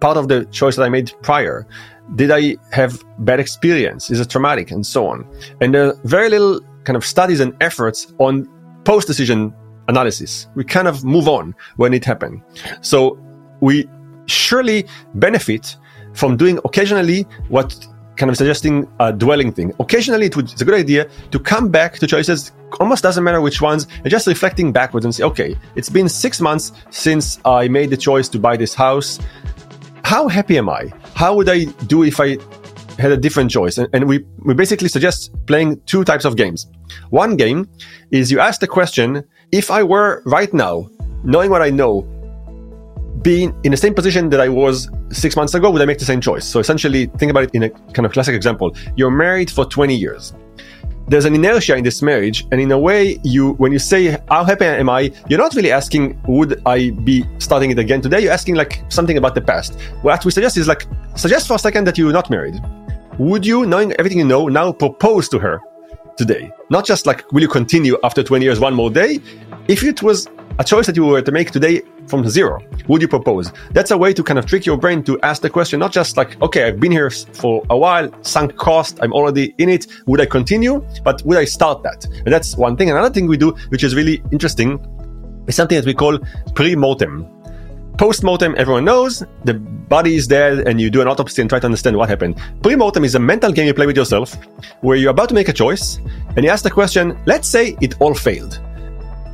part 0.00 0.16
of 0.16 0.28
the 0.28 0.44
choice 0.46 0.76
that 0.76 0.82
I 0.82 0.88
made 0.88 1.12
prior. 1.22 1.66
Did 2.14 2.30
I 2.30 2.56
have 2.72 3.02
bad 3.18 3.40
experience? 3.40 4.10
Is 4.10 4.20
it 4.20 4.28
traumatic? 4.28 4.70
And 4.70 4.84
so 4.84 5.06
on. 5.06 5.26
And 5.60 5.74
there 5.74 5.88
are 5.88 5.94
very 6.04 6.28
little 6.28 6.60
kind 6.84 6.96
of 6.96 7.04
studies 7.04 7.40
and 7.40 7.54
efforts 7.62 8.12
on 8.18 8.48
post 8.84 9.06
decision 9.06 9.54
analysis. 9.88 10.46
We 10.54 10.64
kind 10.64 10.88
of 10.88 11.04
move 11.04 11.28
on 11.28 11.54
when 11.76 11.94
it 11.94 12.04
happened. 12.04 12.42
So 12.82 13.18
we 13.60 13.88
surely 14.26 14.86
benefit 15.14 15.76
from 16.14 16.36
doing 16.36 16.58
occasionally 16.64 17.22
what 17.48 17.86
kind 18.16 18.30
of 18.30 18.36
suggesting 18.36 18.88
a 19.00 19.12
dwelling 19.12 19.52
thing. 19.52 19.72
Occasionally, 19.80 20.26
it 20.26 20.36
would, 20.36 20.50
it's 20.50 20.62
a 20.62 20.64
good 20.64 20.78
idea 20.78 21.08
to 21.30 21.38
come 21.38 21.68
back 21.68 21.98
to 21.98 22.06
choices, 22.06 22.52
almost 22.80 23.02
doesn't 23.02 23.24
matter 23.24 23.40
which 23.40 23.60
ones, 23.60 23.86
and 23.98 24.10
just 24.10 24.26
reflecting 24.26 24.72
backwards 24.72 25.04
and 25.04 25.14
say, 25.14 25.24
okay, 25.24 25.56
it's 25.74 25.90
been 25.90 26.08
six 26.08 26.40
months 26.40 26.72
since 26.90 27.40
I 27.44 27.68
made 27.68 27.90
the 27.90 27.96
choice 27.96 28.28
to 28.30 28.38
buy 28.38 28.56
this 28.56 28.74
house. 28.74 29.18
How 30.04 30.28
happy 30.28 30.58
am 30.58 30.68
I? 30.68 30.92
How 31.14 31.34
would 31.34 31.48
I 31.48 31.64
do 31.86 32.04
if 32.04 32.20
I 32.20 32.38
had 32.98 33.10
a 33.10 33.16
different 33.16 33.50
choice? 33.50 33.78
And, 33.78 33.88
and 33.92 34.06
we, 34.06 34.24
we 34.44 34.54
basically 34.54 34.88
suggest 34.88 35.32
playing 35.46 35.80
two 35.86 36.04
types 36.04 36.24
of 36.24 36.36
games. 36.36 36.68
One 37.10 37.36
game 37.36 37.68
is 38.12 38.30
you 38.30 38.38
ask 38.38 38.60
the 38.60 38.68
question, 38.68 39.24
if 39.50 39.70
I 39.70 39.82
were 39.82 40.22
right 40.24 40.52
now, 40.54 40.88
knowing 41.24 41.50
what 41.50 41.62
I 41.62 41.70
know, 41.70 42.06
being 43.24 43.58
in 43.64 43.70
the 43.70 43.76
same 43.76 43.94
position 43.94 44.28
that 44.28 44.40
I 44.40 44.48
was 44.48 44.88
six 45.10 45.34
months 45.34 45.54
ago, 45.54 45.70
would 45.70 45.82
I 45.82 45.86
make 45.86 45.98
the 45.98 46.04
same 46.04 46.20
choice? 46.20 46.44
So 46.44 46.60
essentially, 46.60 47.06
think 47.18 47.30
about 47.30 47.44
it 47.44 47.50
in 47.54 47.64
a 47.64 47.70
kind 47.70 48.04
of 48.06 48.12
classic 48.12 48.34
example. 48.34 48.76
You're 48.96 49.10
married 49.10 49.50
for 49.50 49.64
20 49.64 49.96
years. 49.96 50.34
There's 51.08 51.24
an 51.24 51.34
inertia 51.34 51.76
in 51.76 51.84
this 51.84 52.00
marriage, 52.02 52.46
and 52.52 52.60
in 52.60 52.70
a 52.70 52.78
way, 52.78 53.18
you 53.24 53.52
when 53.54 53.72
you 53.72 53.78
say 53.78 54.18
how 54.28 54.44
happy 54.44 54.64
am 54.64 54.88
I, 54.88 55.10
you're 55.28 55.38
not 55.38 55.54
really 55.54 55.72
asking 55.72 56.20
would 56.28 56.62
I 56.64 56.90
be 56.90 57.24
starting 57.38 57.70
it 57.70 57.78
again 57.78 58.00
today. 58.00 58.20
You're 58.20 58.32
asking 58.32 58.54
like 58.54 58.82
something 58.88 59.18
about 59.18 59.34
the 59.34 59.42
past. 59.42 59.78
What 60.02 60.24
we 60.24 60.30
suggest 60.30 60.56
is 60.56 60.68
like 60.68 60.86
suggest 61.16 61.46
for 61.48 61.54
a 61.54 61.58
second 61.58 61.86
that 61.86 61.98
you're 61.98 62.12
not 62.12 62.30
married. 62.30 62.54
Would 63.18 63.44
you, 63.44 63.66
knowing 63.66 63.92
everything 63.98 64.18
you 64.18 64.24
know, 64.24 64.48
now 64.48 64.72
propose 64.72 65.28
to 65.30 65.38
her 65.38 65.60
today? 66.16 66.50
Not 66.70 66.86
just 66.86 67.06
like 67.06 67.30
will 67.32 67.42
you 67.42 67.48
continue 67.48 67.98
after 68.02 68.22
20 68.22 68.44
years 68.44 68.60
one 68.60 68.74
more 68.74 68.90
day? 68.90 69.20
If 69.68 69.82
it 69.82 70.02
was 70.02 70.26
a 70.58 70.64
choice 70.64 70.86
that 70.86 70.96
you 70.96 71.04
were 71.04 71.20
to 71.20 71.32
make 71.32 71.50
today 71.50 71.82
from 72.06 72.28
zero, 72.28 72.60
would 72.86 73.02
you 73.02 73.08
propose? 73.08 73.52
That's 73.72 73.90
a 73.90 73.98
way 73.98 74.12
to 74.12 74.22
kind 74.22 74.38
of 74.38 74.46
trick 74.46 74.64
your 74.64 74.76
brain 74.76 75.02
to 75.04 75.20
ask 75.22 75.42
the 75.42 75.50
question, 75.50 75.80
not 75.80 75.92
just 75.92 76.16
like, 76.16 76.40
okay, 76.42 76.64
I've 76.64 76.78
been 76.78 76.92
here 76.92 77.10
for 77.10 77.64
a 77.70 77.76
while, 77.76 78.10
sunk 78.22 78.56
cost, 78.56 78.98
I'm 79.02 79.12
already 79.12 79.54
in 79.58 79.68
it. 79.68 79.86
Would 80.06 80.20
I 80.20 80.26
continue? 80.26 80.84
But 81.02 81.22
would 81.22 81.38
I 81.38 81.44
start 81.44 81.82
that? 81.82 82.04
And 82.04 82.32
that's 82.32 82.56
one 82.56 82.76
thing. 82.76 82.90
Another 82.90 83.12
thing 83.12 83.26
we 83.26 83.36
do, 83.36 83.50
which 83.70 83.82
is 83.82 83.96
really 83.96 84.22
interesting, 84.30 84.78
is 85.48 85.56
something 85.56 85.76
that 85.76 85.86
we 85.86 85.94
call 85.94 86.18
pre-mortem. 86.54 87.28
Post-mortem, 87.98 88.54
everyone 88.56 88.84
knows 88.84 89.22
the 89.44 89.54
body 89.54 90.16
is 90.16 90.26
dead 90.26 90.66
and 90.66 90.80
you 90.80 90.90
do 90.90 91.00
an 91.00 91.06
autopsy 91.06 91.42
and 91.42 91.48
try 91.48 91.60
to 91.60 91.66
understand 91.66 91.96
what 91.96 92.08
happened. 92.08 92.40
Pre-mortem 92.62 93.04
is 93.04 93.14
a 93.14 93.20
mental 93.20 93.52
game 93.52 93.66
you 93.66 93.74
play 93.74 93.86
with 93.86 93.96
yourself 93.96 94.36
where 94.80 94.96
you're 94.96 95.10
about 95.10 95.28
to 95.28 95.34
make 95.34 95.48
a 95.48 95.52
choice 95.52 95.98
and 96.36 96.44
you 96.44 96.50
ask 96.50 96.64
the 96.64 96.70
question, 96.70 97.16
let's 97.26 97.48
say 97.48 97.76
it 97.80 98.00
all 98.00 98.14
failed. 98.14 98.60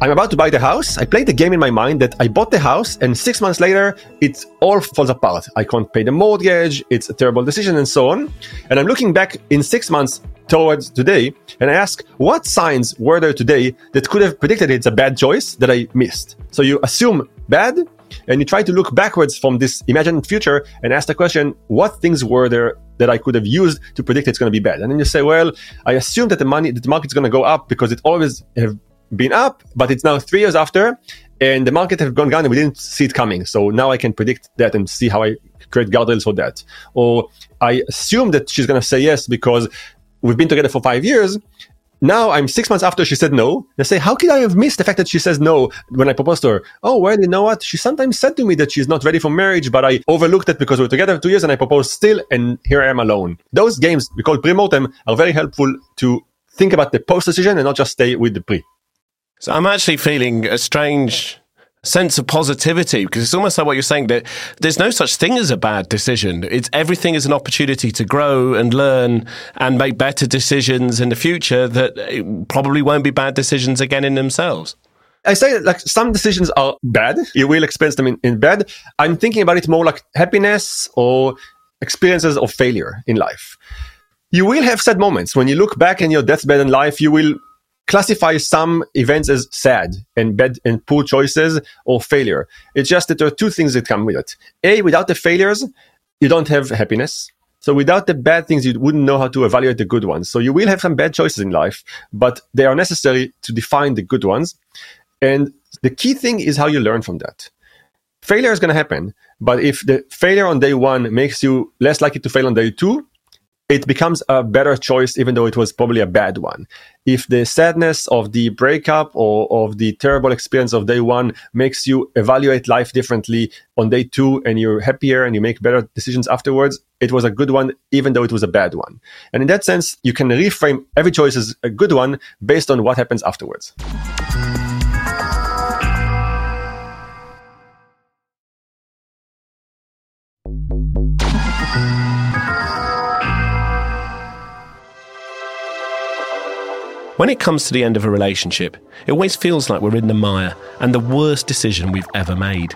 I'm 0.02 0.10
about 0.10 0.30
to 0.30 0.36
buy 0.36 0.48
the 0.48 0.58
house. 0.58 0.96
I 0.96 1.04
played 1.04 1.26
the 1.26 1.34
game 1.34 1.52
in 1.52 1.60
my 1.60 1.70
mind 1.70 2.00
that 2.00 2.14
I 2.18 2.26
bought 2.26 2.50
the 2.50 2.58
house 2.58 2.96
and 3.02 3.16
six 3.16 3.42
months 3.42 3.60
later, 3.60 3.98
it 4.22 4.46
all 4.60 4.80
falls 4.80 5.10
apart. 5.10 5.46
I 5.56 5.64
can't 5.64 5.92
pay 5.92 6.04
the 6.04 6.10
mortgage. 6.10 6.82
It's 6.88 7.10
a 7.10 7.12
terrible 7.12 7.44
decision 7.44 7.76
and 7.76 7.86
so 7.86 8.08
on. 8.08 8.32
And 8.70 8.80
I'm 8.80 8.86
looking 8.86 9.12
back 9.12 9.36
in 9.50 9.62
six 9.62 9.90
months 9.90 10.22
towards 10.48 10.88
today 10.88 11.34
and 11.60 11.70
I 11.70 11.74
ask, 11.74 12.02
what 12.16 12.46
signs 12.46 12.98
were 12.98 13.20
there 13.20 13.34
today 13.34 13.76
that 13.92 14.08
could 14.08 14.22
have 14.22 14.40
predicted 14.40 14.70
it's 14.70 14.86
a 14.86 14.90
bad 14.90 15.18
choice 15.18 15.56
that 15.56 15.70
I 15.70 15.86
missed? 15.92 16.36
So 16.50 16.62
you 16.62 16.80
assume 16.82 17.28
bad 17.50 17.78
and 18.26 18.40
you 18.40 18.46
try 18.46 18.62
to 18.62 18.72
look 18.72 18.94
backwards 18.94 19.36
from 19.36 19.58
this 19.58 19.82
imagined 19.86 20.26
future 20.26 20.64
and 20.82 20.94
ask 20.94 21.08
the 21.08 21.14
question, 21.14 21.54
what 21.66 22.00
things 22.00 22.24
were 22.24 22.48
there 22.48 22.76
that 22.96 23.10
I 23.10 23.18
could 23.18 23.34
have 23.34 23.46
used 23.46 23.78
to 23.96 24.02
predict 24.02 24.28
it's 24.28 24.38
going 24.38 24.50
to 24.50 24.58
be 24.58 24.62
bad? 24.62 24.80
And 24.80 24.90
then 24.90 24.98
you 24.98 25.04
say, 25.04 25.20
well, 25.20 25.52
I 25.84 25.92
assume 25.92 26.28
that 26.28 26.38
the 26.38 26.46
money, 26.46 26.70
that 26.70 26.84
the 26.84 26.88
market's 26.88 27.12
going 27.12 27.24
to 27.24 27.30
go 27.30 27.42
up 27.42 27.68
because 27.68 27.92
it 27.92 28.00
always 28.02 28.42
have 28.56 28.78
been 29.14 29.32
up, 29.32 29.62
but 29.74 29.90
it's 29.90 30.04
now 30.04 30.18
three 30.18 30.40
years 30.40 30.54
after, 30.54 30.98
and 31.40 31.66
the 31.66 31.72
market 31.72 32.00
have 32.00 32.14
gone 32.14 32.28
down 32.28 32.44
and 32.44 32.50
we 32.50 32.56
didn't 32.56 32.76
see 32.76 33.04
it 33.04 33.14
coming. 33.14 33.44
So 33.46 33.70
now 33.70 33.90
I 33.90 33.96
can 33.96 34.12
predict 34.12 34.50
that 34.56 34.74
and 34.74 34.88
see 34.88 35.08
how 35.08 35.22
I 35.22 35.36
create 35.70 35.88
guardrails 35.88 36.24
for 36.24 36.34
that. 36.34 36.62
Or 36.94 37.28
I 37.60 37.82
assume 37.88 38.30
that 38.32 38.50
she's 38.50 38.66
going 38.66 38.80
to 38.80 38.86
say 38.86 39.00
yes 39.00 39.26
because 39.26 39.68
we've 40.22 40.36
been 40.36 40.48
together 40.48 40.68
for 40.68 40.82
five 40.82 41.04
years. 41.04 41.38
Now 42.02 42.30
I'm 42.30 42.48
six 42.48 42.70
months 42.70 42.82
after 42.82 43.04
she 43.04 43.14
said 43.14 43.32
no. 43.32 43.66
I 43.78 43.82
say, 43.82 43.98
how 43.98 44.14
could 44.14 44.30
I 44.30 44.38
have 44.38 44.56
missed 44.56 44.78
the 44.78 44.84
fact 44.84 44.96
that 44.96 45.08
she 45.08 45.18
says 45.18 45.38
no 45.38 45.70
when 45.90 46.08
I 46.08 46.14
proposed 46.14 46.40
to 46.42 46.48
her? 46.48 46.62
Oh, 46.82 46.98
well, 46.98 47.20
you 47.20 47.28
know 47.28 47.42
what? 47.42 47.62
She 47.62 47.76
sometimes 47.76 48.18
said 48.18 48.36
to 48.38 48.44
me 48.46 48.54
that 48.56 48.72
she's 48.72 48.88
not 48.88 49.04
ready 49.04 49.18
for 49.18 49.28
marriage, 49.28 49.70
but 49.70 49.84
I 49.84 50.00
overlooked 50.08 50.48
it 50.48 50.58
because 50.58 50.78
we 50.78 50.86
are 50.86 50.88
together 50.88 51.18
two 51.18 51.28
years 51.28 51.42
and 51.42 51.52
I 51.52 51.56
proposed 51.56 51.90
still, 51.90 52.22
and 52.30 52.58
here 52.64 52.82
I 52.82 52.88
am 52.88 53.00
alone. 53.00 53.38
Those 53.52 53.78
games 53.78 54.08
we 54.16 54.22
call 54.22 54.38
pre-mortem 54.38 54.94
are 55.06 55.16
very 55.16 55.32
helpful 55.32 55.74
to 55.96 56.24
think 56.52 56.72
about 56.72 56.92
the 56.92 57.00
post 57.00 57.26
decision 57.26 57.58
and 57.58 57.64
not 57.66 57.76
just 57.76 57.92
stay 57.92 58.16
with 58.16 58.32
the 58.32 58.40
pre. 58.40 58.64
So 59.40 59.52
I'm 59.52 59.64
actually 59.64 59.96
feeling 59.96 60.46
a 60.46 60.58
strange 60.58 61.38
sense 61.82 62.18
of 62.18 62.26
positivity 62.26 63.06
because 63.06 63.22
it's 63.22 63.32
almost 63.32 63.56
like 63.56 63.66
what 63.66 63.72
you're 63.72 63.82
saying 63.82 64.08
that 64.08 64.26
there's 64.60 64.78
no 64.78 64.90
such 64.90 65.16
thing 65.16 65.38
as 65.38 65.50
a 65.50 65.56
bad 65.56 65.88
decision. 65.88 66.44
It's 66.50 66.68
everything 66.74 67.14
is 67.14 67.24
an 67.24 67.32
opportunity 67.32 67.90
to 67.90 68.04
grow 68.04 68.52
and 68.52 68.74
learn 68.74 69.26
and 69.56 69.78
make 69.78 69.96
better 69.96 70.26
decisions 70.26 71.00
in 71.00 71.08
the 71.08 71.16
future 71.16 71.66
that 71.68 71.96
eh, 71.96 72.22
probably 72.48 72.82
won't 72.82 73.02
be 73.02 73.10
bad 73.10 73.32
decisions 73.32 73.80
again 73.80 74.04
in 74.04 74.14
themselves. 74.14 74.76
I 75.24 75.32
say 75.32 75.58
like 75.60 75.80
some 75.80 76.12
decisions 76.12 76.50
are 76.50 76.76
bad. 76.82 77.16
You 77.34 77.48
will 77.48 77.64
experience 77.64 77.94
them 77.94 78.08
in, 78.08 78.20
in 78.22 78.40
bad. 78.40 78.70
I'm 78.98 79.16
thinking 79.16 79.40
about 79.40 79.56
it 79.56 79.68
more 79.68 79.86
like 79.86 80.02
happiness 80.14 80.86
or 80.96 81.34
experiences 81.80 82.36
of 82.36 82.52
failure 82.52 83.02
in 83.06 83.16
life. 83.16 83.56
You 84.32 84.44
will 84.44 84.62
have 84.62 84.82
sad 84.82 84.98
moments 84.98 85.34
when 85.34 85.48
you 85.48 85.56
look 85.56 85.78
back 85.78 86.02
in 86.02 86.10
your 86.10 86.22
deathbed 86.22 86.60
in 86.60 86.68
life. 86.68 87.00
You 87.00 87.10
will 87.10 87.36
classify 87.90 88.36
some 88.36 88.84
events 88.94 89.28
as 89.28 89.48
sad 89.50 89.96
and 90.16 90.36
bad 90.36 90.58
and 90.64 90.84
poor 90.86 91.02
choices 91.02 91.60
or 91.84 92.00
failure. 92.00 92.46
It's 92.76 92.88
just 92.88 93.08
that 93.08 93.18
there 93.18 93.26
are 93.26 93.32
two 93.32 93.50
things 93.50 93.74
that 93.74 93.86
come 93.86 94.06
with 94.06 94.16
it. 94.16 94.36
A, 94.62 94.80
without 94.82 95.08
the 95.08 95.16
failures, 95.16 95.64
you 96.20 96.28
don't 96.28 96.46
have 96.48 96.70
happiness. 96.70 97.32
So 97.58 97.74
without 97.74 98.06
the 98.06 98.14
bad 98.14 98.46
things, 98.46 98.64
you 98.64 98.78
wouldn't 98.78 99.02
know 99.02 99.18
how 99.18 99.26
to 99.28 99.44
evaluate 99.44 99.78
the 99.78 99.84
good 99.84 100.04
ones. 100.04 100.30
So 100.30 100.38
you 100.38 100.52
will 100.52 100.68
have 100.68 100.80
some 100.80 100.94
bad 100.94 101.12
choices 101.12 101.40
in 101.40 101.50
life, 101.50 101.82
but 102.12 102.40
they 102.54 102.64
are 102.64 102.76
necessary 102.76 103.32
to 103.42 103.52
define 103.52 103.94
the 103.94 104.02
good 104.02 104.24
ones. 104.24 104.54
And 105.20 105.52
the 105.82 105.90
key 105.90 106.14
thing 106.14 106.38
is 106.38 106.56
how 106.56 106.66
you 106.66 106.78
learn 106.78 107.02
from 107.02 107.18
that. 107.18 107.50
Failure 108.22 108.52
is 108.52 108.60
going 108.60 108.68
to 108.68 108.74
happen, 108.74 109.14
but 109.40 109.60
if 109.60 109.84
the 109.84 110.04
failure 110.10 110.46
on 110.46 110.60
day 110.60 110.74
one 110.74 111.12
makes 111.12 111.42
you 111.42 111.72
less 111.80 112.00
likely 112.00 112.20
to 112.20 112.28
fail 112.28 112.46
on 112.46 112.54
day 112.54 112.70
two, 112.70 113.06
it 113.70 113.86
becomes 113.86 114.22
a 114.28 114.42
better 114.42 114.76
choice, 114.76 115.16
even 115.16 115.34
though 115.34 115.46
it 115.46 115.56
was 115.56 115.72
probably 115.72 116.00
a 116.00 116.06
bad 116.06 116.38
one. 116.38 116.66
If 117.06 117.26
the 117.28 117.46
sadness 117.46 118.06
of 118.08 118.32
the 118.32 118.50
breakup 118.50 119.10
or 119.14 119.50
of 119.50 119.78
the 119.78 119.94
terrible 119.94 120.32
experience 120.32 120.74
of 120.74 120.84
day 120.84 121.00
one 121.00 121.32
makes 121.54 121.86
you 121.86 122.10
evaluate 122.14 122.68
life 122.68 122.92
differently 122.92 123.50
on 123.78 123.88
day 123.88 124.04
two 124.04 124.42
and 124.44 124.60
you're 124.60 124.80
happier 124.80 125.24
and 125.24 125.34
you 125.34 125.40
make 125.40 125.62
better 125.62 125.88
decisions 125.94 126.28
afterwards, 126.28 126.78
it 127.00 127.10
was 127.10 127.24
a 127.24 127.30
good 127.30 127.50
one, 127.50 127.72
even 127.90 128.12
though 128.12 128.22
it 128.22 128.32
was 128.32 128.42
a 128.42 128.48
bad 128.48 128.74
one. 128.74 129.00
And 129.32 129.42
in 129.42 129.46
that 129.48 129.64
sense, 129.64 129.96
you 130.02 130.12
can 130.12 130.28
reframe 130.28 130.84
every 130.94 131.10
choice 131.10 131.36
as 131.36 131.56
a 131.62 131.70
good 131.70 131.92
one 131.92 132.20
based 132.44 132.70
on 132.70 132.82
what 132.82 132.98
happens 132.98 133.22
afterwards. 133.22 133.72
When 147.20 147.28
it 147.28 147.38
comes 147.38 147.66
to 147.66 147.74
the 147.74 147.84
end 147.84 147.98
of 147.98 148.06
a 148.06 148.10
relationship, 148.10 148.78
it 149.06 149.12
always 149.12 149.36
feels 149.36 149.68
like 149.68 149.82
we're 149.82 149.94
in 149.94 150.06
the 150.06 150.14
mire 150.14 150.56
and 150.80 150.94
the 150.94 150.98
worst 150.98 151.46
decision 151.46 151.92
we've 151.92 152.08
ever 152.14 152.34
made. 152.34 152.74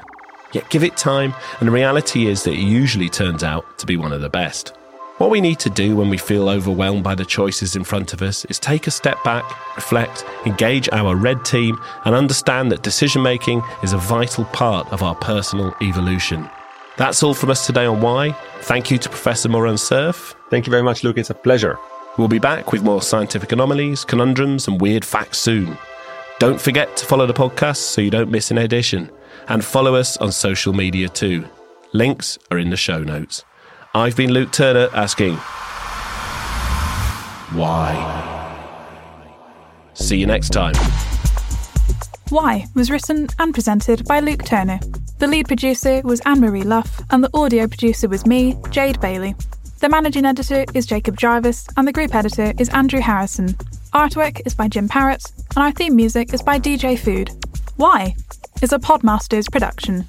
Yet 0.53 0.69
give 0.69 0.85
it 0.85 0.99
time, 0.99 1.33
and 1.61 1.67
the 1.67 1.73
reality 1.73 2.27
is 2.27 2.43
that 2.43 2.53
it 2.53 2.59
usually 2.59 3.09
turns 3.09 3.43
out 3.43 3.79
to 3.79 3.87
be 3.87 3.97
one 3.97 4.13
of 4.13 4.21
the 4.21 4.29
best. 4.29 4.75
What 5.17 5.31
we 5.31 5.41
need 5.41 5.61
to 5.61 5.71
do 5.71 5.97
when 5.97 6.11
we 6.11 6.19
feel 6.19 6.51
overwhelmed 6.51 7.03
by 7.03 7.15
the 7.15 7.25
choices 7.25 7.75
in 7.75 7.85
front 7.85 8.13
of 8.13 8.21
us 8.21 8.45
is 8.45 8.59
take 8.59 8.87
a 8.87 8.91
step 8.91 9.17
back, 9.25 9.47
reflect, 9.77 10.27
engage 10.45 10.91
our 10.93 11.17
red 11.17 11.43
team, 11.47 11.79
and 12.05 12.15
understand 12.15 12.71
that 12.71 12.83
decision 12.83 13.23
making 13.23 13.63
is 13.83 13.95
a 13.95 13.97
vital 13.97 14.45
part 14.45 14.87
of 14.93 15.03
our 15.03 15.15
personal 15.15 15.75
evolution. 15.81 16.51
That's 16.99 17.23
all 17.23 17.33
from 17.33 17.49
us 17.49 17.65
today 17.65 17.87
on 17.87 18.03
Why. 18.03 18.33
Thank 18.61 18.91
you 18.91 18.99
to 18.99 19.09
Professor 19.09 19.49
Moran 19.49 19.79
Cerf. 19.79 20.35
Thank 20.51 20.67
you 20.67 20.71
very 20.71 20.83
much, 20.83 21.03
Luke. 21.03 21.17
It's 21.17 21.31
a 21.31 21.35
pleasure. 21.35 21.79
We'll 22.17 22.29
be 22.29 22.39
back 22.39 22.71
with 22.71 22.85
more 22.85 23.03
scientific 23.03 23.51
anomalies, 23.51 24.05
conundrums, 24.05 24.69
and 24.69 24.81
weird 24.81 25.05
facts 25.05 25.39
soon. 25.39 25.77
Don't 26.39 26.61
forget 26.61 26.97
to 26.97 27.07
follow 27.07 27.27
the 27.27 27.35
podcast 27.35 27.79
so 27.79 28.01
you 28.01 28.11
don't 28.11 28.31
miss 28.31 28.53
an 28.53 28.59
edition. 28.59 29.11
And 29.49 29.65
follow 29.65 29.97
us 29.97 30.17
on 30.19 30.31
social 30.31 30.73
media 30.73 31.09
too. 31.09 31.45
Links 31.93 32.39
are 32.51 32.59
in 32.59 32.71
the 32.71 32.77
show 32.77 33.03
notes. 33.03 33.45
I've 33.95 34.17
been 34.17 34.33
Luke 34.33 34.53
Turner 34.53 34.89
asking, 34.95 35.35
Why? 37.57 38.23
See 39.95 40.19
you 40.19 40.27
next 40.27 40.51
time. 40.51 40.75
Why 42.31 42.67
was 42.75 42.91
written 42.91 43.29
and 43.39 43.53
presented 43.53 44.05
by 44.07 44.21
Luke 44.21 44.45
Turner. 44.45 44.81
The 45.19 45.27
lead 45.27 45.47
producer 45.47 46.01
was 46.03 46.21
Anne 46.27 46.41
Marie 46.41 46.63
Luff, 46.63 47.03
and 47.11 47.23
the 47.23 47.31
audio 47.35 47.67
producer 47.69 48.09
was 48.09 48.27
me, 48.27 48.57
Jade 48.71 49.01
Bailey. 49.01 49.35
The 49.85 49.91
managing 49.91 50.25
editor 50.25 50.65
is 50.73 50.87
Jacob 50.87 51.19
Jarvis, 51.19 51.67
and 51.77 51.87
the 51.87 51.93
group 51.93 52.15
editor 52.15 52.55
is 52.59 52.71
Andrew 52.71 53.01
Harrison. 53.01 53.49
Artwork 53.93 54.41
is 54.47 54.55
by 54.55 54.67
Jim 54.67 54.89
Parrett, 54.89 55.31
and 55.55 55.63
our 55.63 55.73
theme 55.73 55.95
music 55.95 56.33
is 56.33 56.41
by 56.41 56.59
DJ 56.59 56.99
Food. 56.99 57.29
Why? 57.77 58.17
is 58.63 58.73
a 58.73 58.79
Podmasters 58.79 59.53
production. 59.53 60.07